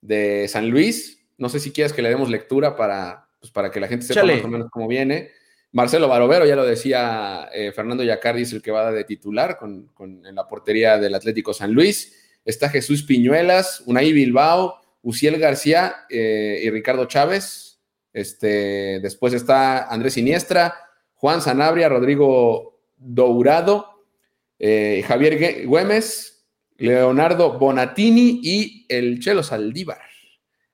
de 0.00 0.48
San 0.48 0.70
Luis. 0.70 1.22
No 1.36 1.50
sé 1.50 1.60
si 1.60 1.70
quieres 1.70 1.92
que 1.92 2.00
le 2.00 2.08
demos 2.08 2.30
lectura 2.30 2.76
para, 2.76 3.28
pues, 3.38 3.52
para 3.52 3.70
que 3.70 3.78
la 3.78 3.88
gente 3.88 4.06
sepa 4.06 4.24
más 4.24 4.42
o 4.42 4.48
menos 4.48 4.70
cómo 4.70 4.88
viene. 4.88 5.32
Marcelo 5.72 6.08
Barovero, 6.08 6.46
ya 6.46 6.56
lo 6.56 6.64
decía 6.64 7.50
eh, 7.52 7.72
Fernando 7.72 8.02
Yacardi, 8.02 8.40
es 8.40 8.54
el 8.54 8.62
que 8.62 8.70
va 8.70 8.90
de 8.90 9.04
titular 9.04 9.58
con, 9.58 9.88
con, 9.92 10.24
en 10.24 10.34
la 10.34 10.48
portería 10.48 10.96
del 10.96 11.14
Atlético 11.14 11.52
San 11.52 11.72
Luis. 11.72 12.16
Está 12.42 12.70
Jesús 12.70 13.02
Piñuelas, 13.02 13.82
Unai 13.84 14.14
Bilbao, 14.14 14.80
Uciel 15.02 15.38
García 15.38 16.06
eh, 16.08 16.58
y 16.64 16.70
Ricardo 16.70 17.04
Chávez. 17.04 17.78
Este, 18.14 18.98
después 19.00 19.34
está 19.34 19.84
Andrés 19.92 20.14
Siniestra, 20.14 20.74
Juan 21.16 21.42
Sanabria, 21.42 21.90
Rodrigo 21.90 22.69
Dourado, 23.00 24.04
eh, 24.58 25.02
Javier 25.08 25.66
Güemes, 25.66 26.46
Leonardo 26.76 27.58
Bonatini 27.58 28.40
y 28.42 28.86
el 28.88 29.20
Chelo 29.20 29.42
Saldívar. 29.42 29.98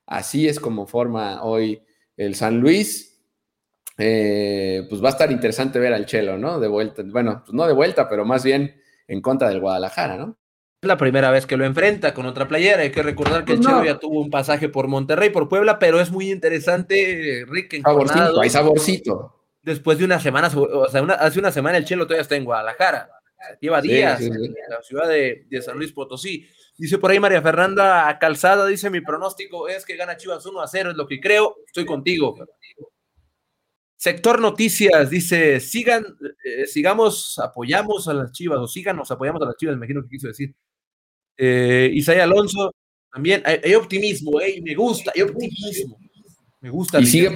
Así 0.06 0.48
es 0.48 0.60
como 0.60 0.86
forma 0.86 1.42
hoy 1.42 1.82
el 2.16 2.34
San 2.34 2.60
Luis. 2.60 3.22
Eh, 3.96 4.86
pues 4.90 5.02
va 5.02 5.08
a 5.08 5.12
estar 5.12 5.32
interesante 5.32 5.78
ver 5.78 5.94
al 5.94 6.04
Chelo, 6.04 6.36
¿no? 6.36 6.60
De 6.60 6.68
vuelta, 6.68 7.02
bueno, 7.06 7.42
pues 7.44 7.54
no 7.54 7.66
de 7.66 7.72
vuelta, 7.72 8.08
pero 8.08 8.24
más 8.24 8.44
bien 8.44 8.80
en 9.08 9.22
contra 9.22 9.48
del 9.48 9.60
Guadalajara, 9.60 10.16
¿no? 10.18 10.36
la 10.82 10.96
primera 10.96 11.30
vez 11.30 11.46
que 11.46 11.56
lo 11.56 11.64
enfrenta 11.64 12.14
con 12.14 12.26
otra 12.26 12.48
playera. 12.48 12.82
Hay 12.82 12.90
que 12.90 13.02
recordar 13.02 13.44
que 13.44 13.52
el 13.52 13.58
pues 13.58 13.68
Chelo 13.68 13.84
ya 13.84 13.98
tuvo 13.98 14.20
un 14.20 14.30
pasaje 14.30 14.68
por 14.68 14.88
Monterrey, 14.88 15.30
por 15.30 15.48
Puebla, 15.48 15.78
pero 15.78 16.00
es 16.00 16.10
muy 16.10 16.30
interesante, 16.30 17.44
Rick. 17.48 17.82
Saborcito, 17.82 18.40
hay 18.40 18.50
saborcito. 18.50 19.35
Después 19.66 19.98
de 19.98 20.04
una 20.04 20.20
semana, 20.20 20.46
o 20.46 20.88
sea, 20.88 21.02
hace 21.02 21.40
una 21.40 21.50
semana 21.50 21.76
el 21.76 21.84
Chelo 21.84 22.04
todavía 22.06 22.22
está 22.22 22.36
en 22.36 22.44
Guadalajara. 22.44 23.10
Lleva 23.60 23.80
días 23.80 24.20
en 24.20 24.54
la 24.70 24.80
ciudad 24.80 25.08
de, 25.08 25.44
San 25.60 25.76
Luis 25.76 25.90
Potosí. 25.90 26.46
Dice 26.78 26.98
por 26.98 27.10
ahí 27.10 27.18
María 27.18 27.42
Fernanda 27.42 28.16
Calzada, 28.20 28.64
dice 28.66 28.90
mi 28.90 29.00
pronóstico 29.00 29.66
es 29.68 29.84
que 29.84 29.96
gana 29.96 30.16
Chivas 30.16 30.46
1 30.46 30.60
a 30.60 30.68
0, 30.68 30.92
es 30.92 30.96
lo 30.96 31.08
que 31.08 31.18
creo. 31.18 31.56
Estoy 31.66 31.84
contigo. 31.84 32.36
Sector 33.96 34.40
Noticias 34.40 35.10
dice, 35.10 35.58
sigan, 35.58 36.16
eh, 36.44 36.66
sigamos, 36.66 37.36
apoyamos 37.40 38.06
a 38.06 38.14
las 38.14 38.30
Chivas, 38.30 38.60
o 38.60 38.68
síganos, 38.68 39.10
apoyamos 39.10 39.42
a 39.42 39.46
las 39.46 39.56
Chivas, 39.56 39.74
me 39.74 39.78
imagino 39.78 40.02
que 40.02 40.10
quiso 40.10 40.28
decir. 40.28 40.54
Eh, 41.36 41.90
Isaiah 41.92 42.22
Alonso, 42.22 42.72
también 43.10 43.42
hay, 43.44 43.74
optimismo, 43.74 44.40
eh, 44.40 44.60
me 44.62 44.76
gusta, 44.76 45.10
hay 45.12 45.22
optimismo. 45.22 45.98
Me 46.66 46.72
gusta. 46.72 46.98
Y 46.98 47.06
sigue 47.06 47.30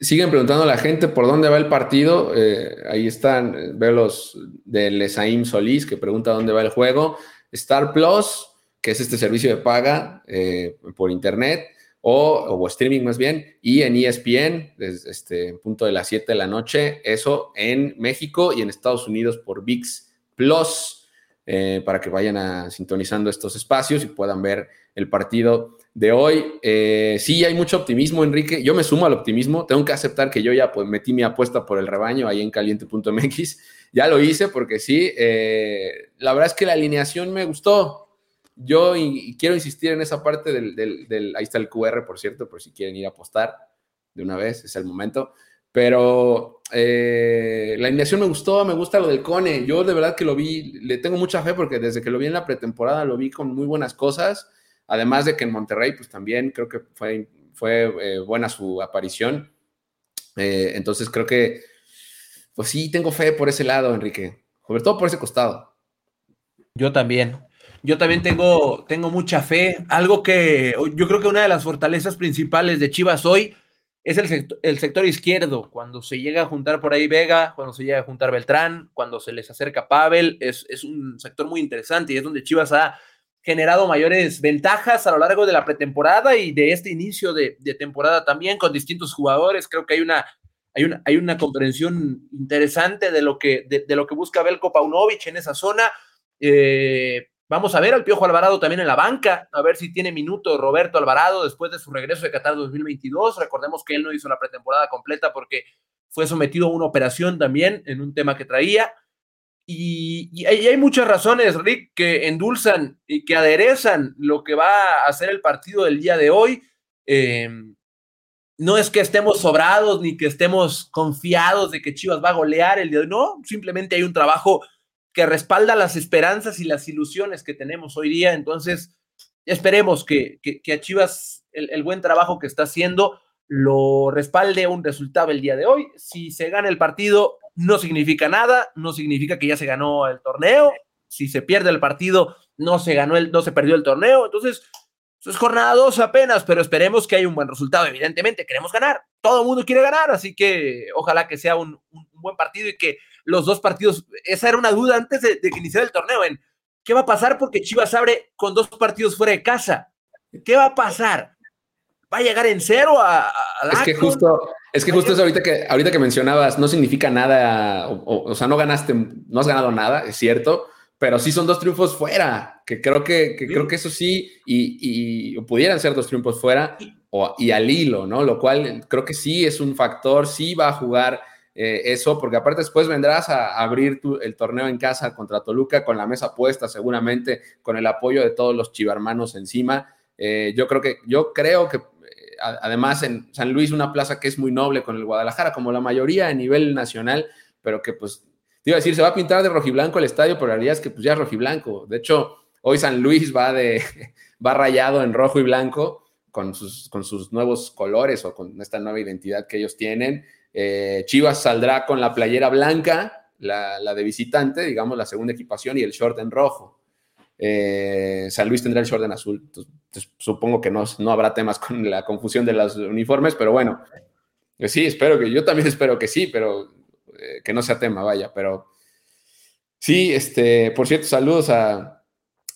siguen 0.00 0.30
preguntando 0.30 0.62
a 0.62 0.66
la 0.66 0.78
gente 0.78 1.06
por 1.06 1.26
dónde 1.26 1.50
va 1.50 1.58
el 1.58 1.68
partido. 1.68 2.32
Eh, 2.34 2.74
ahí 2.88 3.06
están, 3.06 3.78
veo 3.78 3.92
los 3.92 4.38
de 4.64 4.90
Lesaim 4.90 5.44
Solís 5.44 5.84
que 5.84 5.98
pregunta 5.98 6.32
dónde 6.32 6.54
va 6.54 6.62
el 6.62 6.70
juego. 6.70 7.18
Star 7.50 7.92
Plus, 7.92 8.46
que 8.80 8.92
es 8.92 9.00
este 9.00 9.18
servicio 9.18 9.54
de 9.54 9.60
paga 9.60 10.22
eh, 10.26 10.78
por 10.96 11.10
internet 11.10 11.66
o, 12.00 12.46
o, 12.48 12.66
streaming 12.66 13.02
más 13.02 13.18
bien, 13.18 13.58
y 13.60 13.82
en 13.82 13.94
ESPN, 13.94 14.72
desde 14.78 15.10
este 15.10 15.52
punto 15.62 15.84
de 15.84 15.92
las 15.92 16.08
7 16.08 16.24
de 16.28 16.34
la 16.34 16.46
noche, 16.46 17.02
eso 17.04 17.52
en 17.54 17.94
México 17.98 18.54
y 18.54 18.62
en 18.62 18.70
Estados 18.70 19.06
Unidos 19.06 19.36
por 19.36 19.66
VIX 19.66 20.14
Plus, 20.34 21.10
eh, 21.44 21.82
para 21.84 22.00
que 22.00 22.08
vayan 22.08 22.38
a, 22.38 22.70
sintonizando 22.70 23.28
estos 23.28 23.54
espacios 23.54 24.02
y 24.02 24.06
puedan 24.06 24.40
ver 24.40 24.68
el 24.94 25.10
partido 25.10 25.76
de 25.94 26.12
hoy. 26.12 26.58
Eh, 26.62 27.16
sí, 27.20 27.44
hay 27.44 27.54
mucho 27.54 27.76
optimismo, 27.76 28.24
Enrique. 28.24 28.62
Yo 28.62 28.74
me 28.74 28.84
sumo 28.84 29.06
al 29.06 29.12
optimismo. 29.12 29.66
Tengo 29.66 29.84
que 29.84 29.92
aceptar 29.92 30.30
que 30.30 30.42
yo 30.42 30.52
ya 30.52 30.72
pues, 30.72 30.86
metí 30.88 31.12
mi 31.12 31.22
apuesta 31.22 31.66
por 31.66 31.78
el 31.78 31.86
rebaño 31.86 32.28
ahí 32.28 32.40
en 32.40 32.50
caliente.mx. 32.50 33.58
Ya 33.94 34.08
lo 34.08 34.18
hice 34.18 34.48
porque 34.48 34.78
sí, 34.78 35.12
eh, 35.18 36.12
la 36.16 36.32
verdad 36.32 36.46
es 36.46 36.54
que 36.54 36.64
la 36.64 36.72
alineación 36.72 37.30
me 37.30 37.44
gustó. 37.44 38.08
Yo 38.56 38.94
quiero 39.38 39.54
insistir 39.54 39.92
en 39.92 40.00
esa 40.00 40.22
parte 40.22 40.50
del, 40.50 40.74
del, 40.74 41.36
Ahí 41.36 41.42
está 41.42 41.58
el 41.58 41.68
QR, 41.68 42.06
por 42.06 42.18
cierto, 42.18 42.48
por 42.48 42.62
si 42.62 42.70
quieren 42.72 42.96
ir 42.96 43.04
a 43.04 43.10
apostar 43.10 43.54
de 44.14 44.22
una 44.22 44.36
vez, 44.36 44.64
es 44.64 44.76
el 44.76 44.86
momento. 44.86 45.34
Pero 45.72 46.62
eh, 46.72 47.76
la 47.78 47.88
alineación 47.88 48.20
me 48.20 48.26
gustó, 48.26 48.64
me 48.64 48.72
gusta 48.72 48.98
lo 48.98 49.08
del 49.08 49.20
Cone. 49.20 49.66
Yo 49.66 49.84
de 49.84 49.92
verdad 49.92 50.16
que 50.16 50.24
lo 50.24 50.34
vi, 50.34 50.72
le 50.80 50.96
tengo 50.96 51.18
mucha 51.18 51.42
fe 51.42 51.52
porque 51.52 51.78
desde 51.78 52.00
que 52.00 52.08
lo 52.08 52.16
vi 52.16 52.28
en 52.28 52.32
la 52.32 52.46
pretemporada 52.46 53.04
lo 53.04 53.18
vi 53.18 53.30
con 53.30 53.54
muy 53.54 53.66
buenas 53.66 53.92
cosas. 53.92 54.48
Además 54.92 55.24
de 55.24 55.38
que 55.38 55.44
en 55.44 55.52
Monterrey, 55.52 55.92
pues 55.92 56.10
también 56.10 56.50
creo 56.50 56.68
que 56.68 56.80
fue, 56.92 57.26
fue 57.54 57.84
eh, 57.98 58.18
buena 58.18 58.50
su 58.50 58.82
aparición. 58.82 59.50
Eh, 60.36 60.72
entonces 60.74 61.08
creo 61.08 61.24
que, 61.24 61.62
pues 62.54 62.68
sí, 62.68 62.90
tengo 62.90 63.10
fe 63.10 63.32
por 63.32 63.48
ese 63.48 63.64
lado, 63.64 63.94
Enrique. 63.94 64.44
Sobre 64.66 64.82
todo 64.82 64.98
por 64.98 65.08
ese 65.08 65.18
costado. 65.18 65.74
Yo 66.74 66.92
también. 66.92 67.38
Yo 67.82 67.96
también 67.96 68.22
tengo, 68.22 68.84
tengo 68.86 69.08
mucha 69.08 69.40
fe. 69.40 69.78
Algo 69.88 70.22
que 70.22 70.74
yo 70.94 71.08
creo 71.08 71.20
que 71.22 71.28
una 71.28 71.40
de 71.40 71.48
las 71.48 71.64
fortalezas 71.64 72.16
principales 72.16 72.78
de 72.78 72.90
Chivas 72.90 73.24
hoy 73.24 73.56
es 74.04 74.18
el 74.18 74.28
sector, 74.28 74.60
el 74.62 74.78
sector 74.78 75.06
izquierdo. 75.06 75.70
Cuando 75.70 76.02
se 76.02 76.20
llega 76.20 76.42
a 76.42 76.46
juntar 76.46 76.82
por 76.82 76.92
ahí 76.92 77.06
Vega, 77.06 77.54
cuando 77.56 77.72
se 77.72 77.84
llega 77.84 78.00
a 78.00 78.04
juntar 78.04 78.30
Beltrán, 78.30 78.90
cuando 78.92 79.20
se 79.20 79.32
les 79.32 79.50
acerca 79.50 79.88
Pavel, 79.88 80.36
es, 80.38 80.66
es 80.68 80.84
un 80.84 81.18
sector 81.18 81.46
muy 81.46 81.60
interesante 81.60 82.12
y 82.12 82.18
es 82.18 82.22
donde 82.22 82.42
Chivas 82.42 82.72
ha 82.72 82.98
generado 83.42 83.88
mayores 83.88 84.40
ventajas 84.40 85.06
a 85.06 85.10
lo 85.10 85.18
largo 85.18 85.46
de 85.46 85.52
la 85.52 85.64
pretemporada 85.64 86.36
y 86.36 86.52
de 86.52 86.72
este 86.72 86.90
inicio 86.90 87.32
de, 87.32 87.56
temporada 87.78 88.24
también 88.24 88.56
con 88.56 88.72
distintos 88.72 89.12
jugadores. 89.12 89.68
Creo 89.68 89.84
que 89.84 89.94
hay 89.94 90.00
una, 90.00 90.24
hay 90.74 90.84
una, 90.84 91.02
hay 91.04 91.16
una 91.16 91.36
comprensión 91.36 92.28
interesante 92.32 93.10
de 93.10 93.20
lo 93.20 93.38
que, 93.38 93.66
de, 93.68 93.96
lo 93.96 94.06
que 94.06 94.14
busca 94.14 94.42
Belko 94.42 94.72
Paunovic 94.72 95.26
en 95.26 95.36
esa 95.36 95.54
zona. 95.54 95.90
Eh, 96.38 97.30
vamos 97.48 97.74
a 97.74 97.80
ver 97.80 97.94
al 97.94 98.04
Piojo 98.04 98.24
Alvarado 98.24 98.60
también 98.60 98.80
en 98.80 98.86
la 98.86 98.96
banca, 98.96 99.48
a 99.50 99.60
ver 99.60 99.76
si 99.76 99.92
tiene 99.92 100.12
minuto 100.12 100.56
Roberto 100.56 100.98
Alvarado 100.98 101.42
después 101.42 101.72
de 101.72 101.80
su 101.80 101.90
regreso 101.90 102.22
de 102.22 102.30
Qatar 102.30 102.54
2022. 102.54 103.38
Recordemos 103.38 103.82
que 103.84 103.96
él 103.96 104.04
no 104.04 104.12
hizo 104.12 104.28
la 104.28 104.38
pretemporada 104.38 104.88
completa 104.88 105.32
porque 105.32 105.64
fue 106.10 106.28
sometido 106.28 106.68
a 106.68 106.70
una 106.70 106.84
operación 106.84 107.38
también 107.38 107.82
en 107.86 108.00
un 108.00 108.14
tema 108.14 108.36
que 108.36 108.44
traía. 108.44 108.94
Y, 109.66 110.44
hay, 110.44 110.76
muchas 110.76 111.06
razones, 111.06 111.54
Rick, 111.54 111.92
que 111.94 112.26
endulzan 112.26 113.00
y 113.06 113.24
que 113.24 113.36
aderezan 113.36 114.14
lo 114.18 114.42
que 114.42 114.54
va 114.54 115.04
a 115.06 115.12
ser 115.12 115.30
el 115.30 115.40
partido 115.40 115.84
del 115.84 116.00
día 116.00 116.16
de 116.16 116.30
hoy. 116.30 116.62
Em, 117.06 117.76
no 118.58 118.76
es 118.76 118.90
que 118.90 119.00
estemos 119.00 119.40
sobrados 119.40 120.00
ni 120.00 120.16
que 120.16 120.26
estemos 120.26 120.88
confiados 120.90 121.70
de 121.70 121.80
que 121.80 121.94
Chivas 121.94 122.22
va 122.22 122.30
a 122.30 122.34
golear 122.34 122.78
el 122.78 122.90
día 122.90 123.00
de 123.00 123.04
hoy, 123.04 123.10
no, 123.10 123.40
simplemente 123.44 123.96
hay 123.96 124.02
un 124.02 124.12
trabajo 124.12 124.62
que 125.12 125.26
respalda 125.26 125.76
las 125.76 125.96
esperanzas 125.96 126.60
y 126.60 126.64
las 126.64 126.88
ilusiones 126.88 127.42
que 127.42 127.54
tenemos 127.54 127.96
hoy 127.96 128.08
día. 128.08 128.34
Entonces, 128.34 128.96
esperemos 129.46 130.04
que, 130.04 130.40
a 130.72 130.80
Chivas 130.80 131.44
el, 131.52 131.70
el, 131.70 131.82
buen 131.82 132.00
trabajo 132.00 132.38
que 132.38 132.46
está 132.46 132.64
haciendo 132.64 133.20
lo 133.48 134.10
respalde 134.10 134.66
un 134.66 134.82
resultado 134.82 135.30
el 135.30 135.40
día 135.40 135.56
de 135.56 135.66
hoy. 135.66 135.88
Si 135.96 136.30
se 136.30 136.48
gana 136.48 136.68
el 136.68 136.78
partido, 136.78 137.38
no 137.54 137.78
significa 137.78 138.28
nada, 138.28 138.70
no 138.74 138.92
significa 138.92 139.38
que 139.38 139.48
ya 139.48 139.56
se 139.56 139.66
ganó 139.66 140.06
el 140.06 140.20
torneo. 140.20 140.72
Si 141.08 141.28
se 141.28 141.42
pierde 141.42 141.70
el 141.70 141.80
partido, 141.80 142.36
no 142.56 142.78
se 142.78 142.94
ganó 142.94 143.16
el, 143.16 143.30
no 143.30 143.42
se 143.42 143.52
perdió 143.52 143.74
el 143.74 143.82
torneo. 143.82 144.24
Entonces, 144.26 144.62
es 145.24 145.36
jornada 145.36 145.74
dos 145.74 145.98
apenas, 145.98 146.44
pero 146.44 146.60
esperemos 146.60 147.06
que 147.06 147.16
haya 147.16 147.28
un 147.28 147.34
buen 147.34 147.48
resultado. 147.48 147.86
Evidentemente, 147.86 148.46
queremos 148.46 148.72
ganar. 148.72 149.02
Todo 149.20 149.42
el 149.42 149.46
mundo 149.46 149.64
quiere 149.64 149.82
ganar, 149.82 150.10
así 150.10 150.34
que 150.34 150.86
ojalá 150.94 151.28
que 151.28 151.36
sea 151.36 151.56
un, 151.56 151.80
buen 152.12 152.36
partido 152.36 152.68
y 152.68 152.76
que 152.76 152.98
los 153.24 153.44
dos 153.44 153.60
partidos. 153.60 154.06
Esa 154.24 154.48
era 154.48 154.58
una 154.58 154.72
duda 154.72 154.96
antes 154.96 155.20
de, 155.20 155.36
de 155.36 155.50
que 155.50 155.58
iniciara 155.58 155.86
el 155.86 155.92
torneo. 155.92 156.24
En 156.24 156.40
qué 156.82 156.94
va 156.94 157.00
a 157.00 157.06
pasar 157.06 157.38
porque 157.38 157.60
Chivas 157.60 157.94
abre 157.94 158.32
con 158.36 158.54
dos 158.54 158.68
partidos 158.68 159.16
fuera 159.16 159.32
de 159.32 159.42
casa. 159.42 159.92
¿Qué 160.44 160.56
va 160.56 160.66
a 160.66 160.74
pasar? 160.74 161.36
¿Va 162.12 162.18
a 162.18 162.22
llegar 162.22 162.46
en 162.46 162.60
cero 162.60 163.00
a, 163.00 163.28
a 163.28 163.68
Es 163.72 163.80
que 163.80 163.94
justo, 163.94 164.40
es 164.72 164.84
que 164.84 164.92
justo 164.92 165.12
eso 165.12 165.22
ahorita 165.22 165.42
que, 165.42 165.66
ahorita 165.68 165.90
que 165.90 165.98
mencionabas, 165.98 166.58
no 166.58 166.66
significa 166.66 167.10
nada, 167.10 167.88
o, 167.88 168.34
sea, 168.34 168.46
no 168.46 168.56
ganaste, 168.56 168.94
no 168.94 169.40
has 169.40 169.46
ganado 169.46 169.70
nada, 169.70 170.04
es 170.06 170.16
cierto, 170.16 170.66
pero 170.98 171.18
sí 171.18 171.30
son 171.30 171.46
dos 171.46 171.60
triunfos 171.60 171.96
fuera, 171.96 172.62
que 172.64 172.80
creo 172.80 173.04
que, 173.04 173.36
creo 173.36 173.66
que 173.68 173.74
eso 173.74 173.90
sí, 173.90 174.32
y, 174.46 175.38
pudieran 175.42 175.78
ser 175.78 175.94
dos 175.94 176.06
triunfos 176.06 176.40
fuera, 176.40 176.78
o, 177.10 177.34
y 177.38 177.50
al 177.50 177.68
hilo, 177.68 178.06
¿no? 178.06 178.22
Lo 178.22 178.38
cual 178.38 178.86
creo 178.88 179.04
que 179.04 179.12
sí 179.12 179.44
es 179.44 179.60
un 179.60 179.76
factor, 179.76 180.26
sí 180.26 180.54
va 180.54 180.68
a 180.68 180.72
jugar 180.72 181.20
eh, 181.54 181.82
eso, 181.92 182.18
porque 182.18 182.36
aparte 182.36 182.62
después 182.62 182.88
vendrás 182.88 183.28
a, 183.28 183.58
abrir 183.58 184.00
el 184.22 184.36
torneo 184.36 184.68
en 184.68 184.78
casa 184.78 185.14
contra 185.14 185.42
Toluca 185.42 185.84
con 185.84 185.98
la 185.98 186.06
mesa 186.06 186.34
puesta, 186.34 186.68
seguramente 186.68 187.42
con 187.60 187.76
el 187.76 187.86
apoyo 187.86 188.22
de 188.22 188.30
todos 188.30 188.54
los 188.54 188.72
chivarmanos 188.72 189.34
encima. 189.34 189.94
Eh, 190.16 190.54
yo 190.56 190.66
creo 190.66 190.80
que, 190.80 190.96
yo 191.06 191.32
creo 191.34 191.68
que 191.68 191.80
además 192.42 193.02
en 193.02 193.32
San 193.32 193.52
Luis, 193.52 193.70
una 193.70 193.92
plaza 193.92 194.20
que 194.20 194.28
es 194.28 194.38
muy 194.38 194.50
noble 194.50 194.82
con 194.82 194.96
el 194.96 195.04
Guadalajara, 195.04 195.52
como 195.52 195.72
la 195.72 195.80
mayoría 195.80 196.28
a 196.28 196.34
nivel 196.34 196.74
nacional, 196.74 197.26
pero 197.62 197.82
que 197.82 197.92
pues, 197.92 198.24
te 198.62 198.70
iba 198.70 198.76
a 198.76 198.80
decir, 198.80 198.94
se 198.94 199.02
va 199.02 199.08
a 199.08 199.14
pintar 199.14 199.42
de 199.42 199.48
rojiblanco 199.48 199.98
el 199.98 200.04
estadio, 200.04 200.34
pero 200.34 200.48
la 200.48 200.54
realidad 200.54 200.74
es 200.74 200.80
que 200.80 200.90
pues 200.90 201.04
ya 201.04 201.12
es 201.12 201.18
rojiblanco. 201.18 201.86
De 201.86 201.98
hecho, 201.98 202.36
hoy 202.62 202.78
San 202.78 203.00
Luis 203.00 203.34
va, 203.34 203.52
de, 203.52 203.82
va 204.44 204.54
rayado 204.54 205.02
en 205.02 205.12
rojo 205.12 205.40
y 205.40 205.42
blanco 205.42 206.04
con 206.30 206.54
sus, 206.54 206.88
con 206.88 207.04
sus 207.04 207.32
nuevos 207.32 207.70
colores 207.70 208.24
o 208.24 208.34
con 208.34 208.60
esta 208.60 208.78
nueva 208.78 209.00
identidad 209.00 209.46
que 209.46 209.58
ellos 209.58 209.76
tienen. 209.76 210.24
Eh, 210.52 211.04
Chivas 211.06 211.42
saldrá 211.42 211.86
con 211.86 212.00
la 212.00 212.14
playera 212.14 212.48
blanca, 212.48 213.30
la, 213.38 213.78
la 213.80 213.94
de 213.94 214.02
visitante, 214.02 214.62
digamos, 214.62 214.96
la 214.98 215.06
segunda 215.06 215.32
equipación 215.32 215.78
y 215.78 215.82
el 215.82 215.90
short 215.90 216.18
en 216.18 216.30
rojo. 216.30 216.81
Eh, 217.44 218.28
San 218.30 218.48
Luis 218.48 218.62
tendrá 218.62 218.80
el 218.80 218.86
short 218.86 219.02
en 219.02 219.10
azul. 219.10 219.42
supongo 220.16 220.60
que 220.60 220.70
no, 220.70 220.84
no 221.00 221.10
habrá 221.10 221.34
temas 221.34 221.58
con 221.58 221.90
la 221.90 222.04
confusión 222.04 222.44
de 222.44 222.52
los 222.52 222.76
uniformes, 222.76 223.34
pero 223.34 223.50
bueno, 223.50 223.80
eh, 224.60 224.68
sí, 224.68 224.86
espero 224.86 225.18
que, 225.18 225.28
yo 225.28 225.44
también 225.44 225.66
espero 225.68 225.98
que 225.98 226.06
sí, 226.06 226.28
pero 226.28 226.72
eh, 227.18 227.40
que 227.42 227.52
no 227.52 227.60
sea 227.60 227.80
tema, 227.80 228.04
vaya, 228.04 228.32
pero 228.32 228.66
sí, 229.76 230.12
este, 230.14 230.70
por 230.70 230.86
cierto, 230.86 231.08
saludos 231.08 231.50
a, 231.50 232.04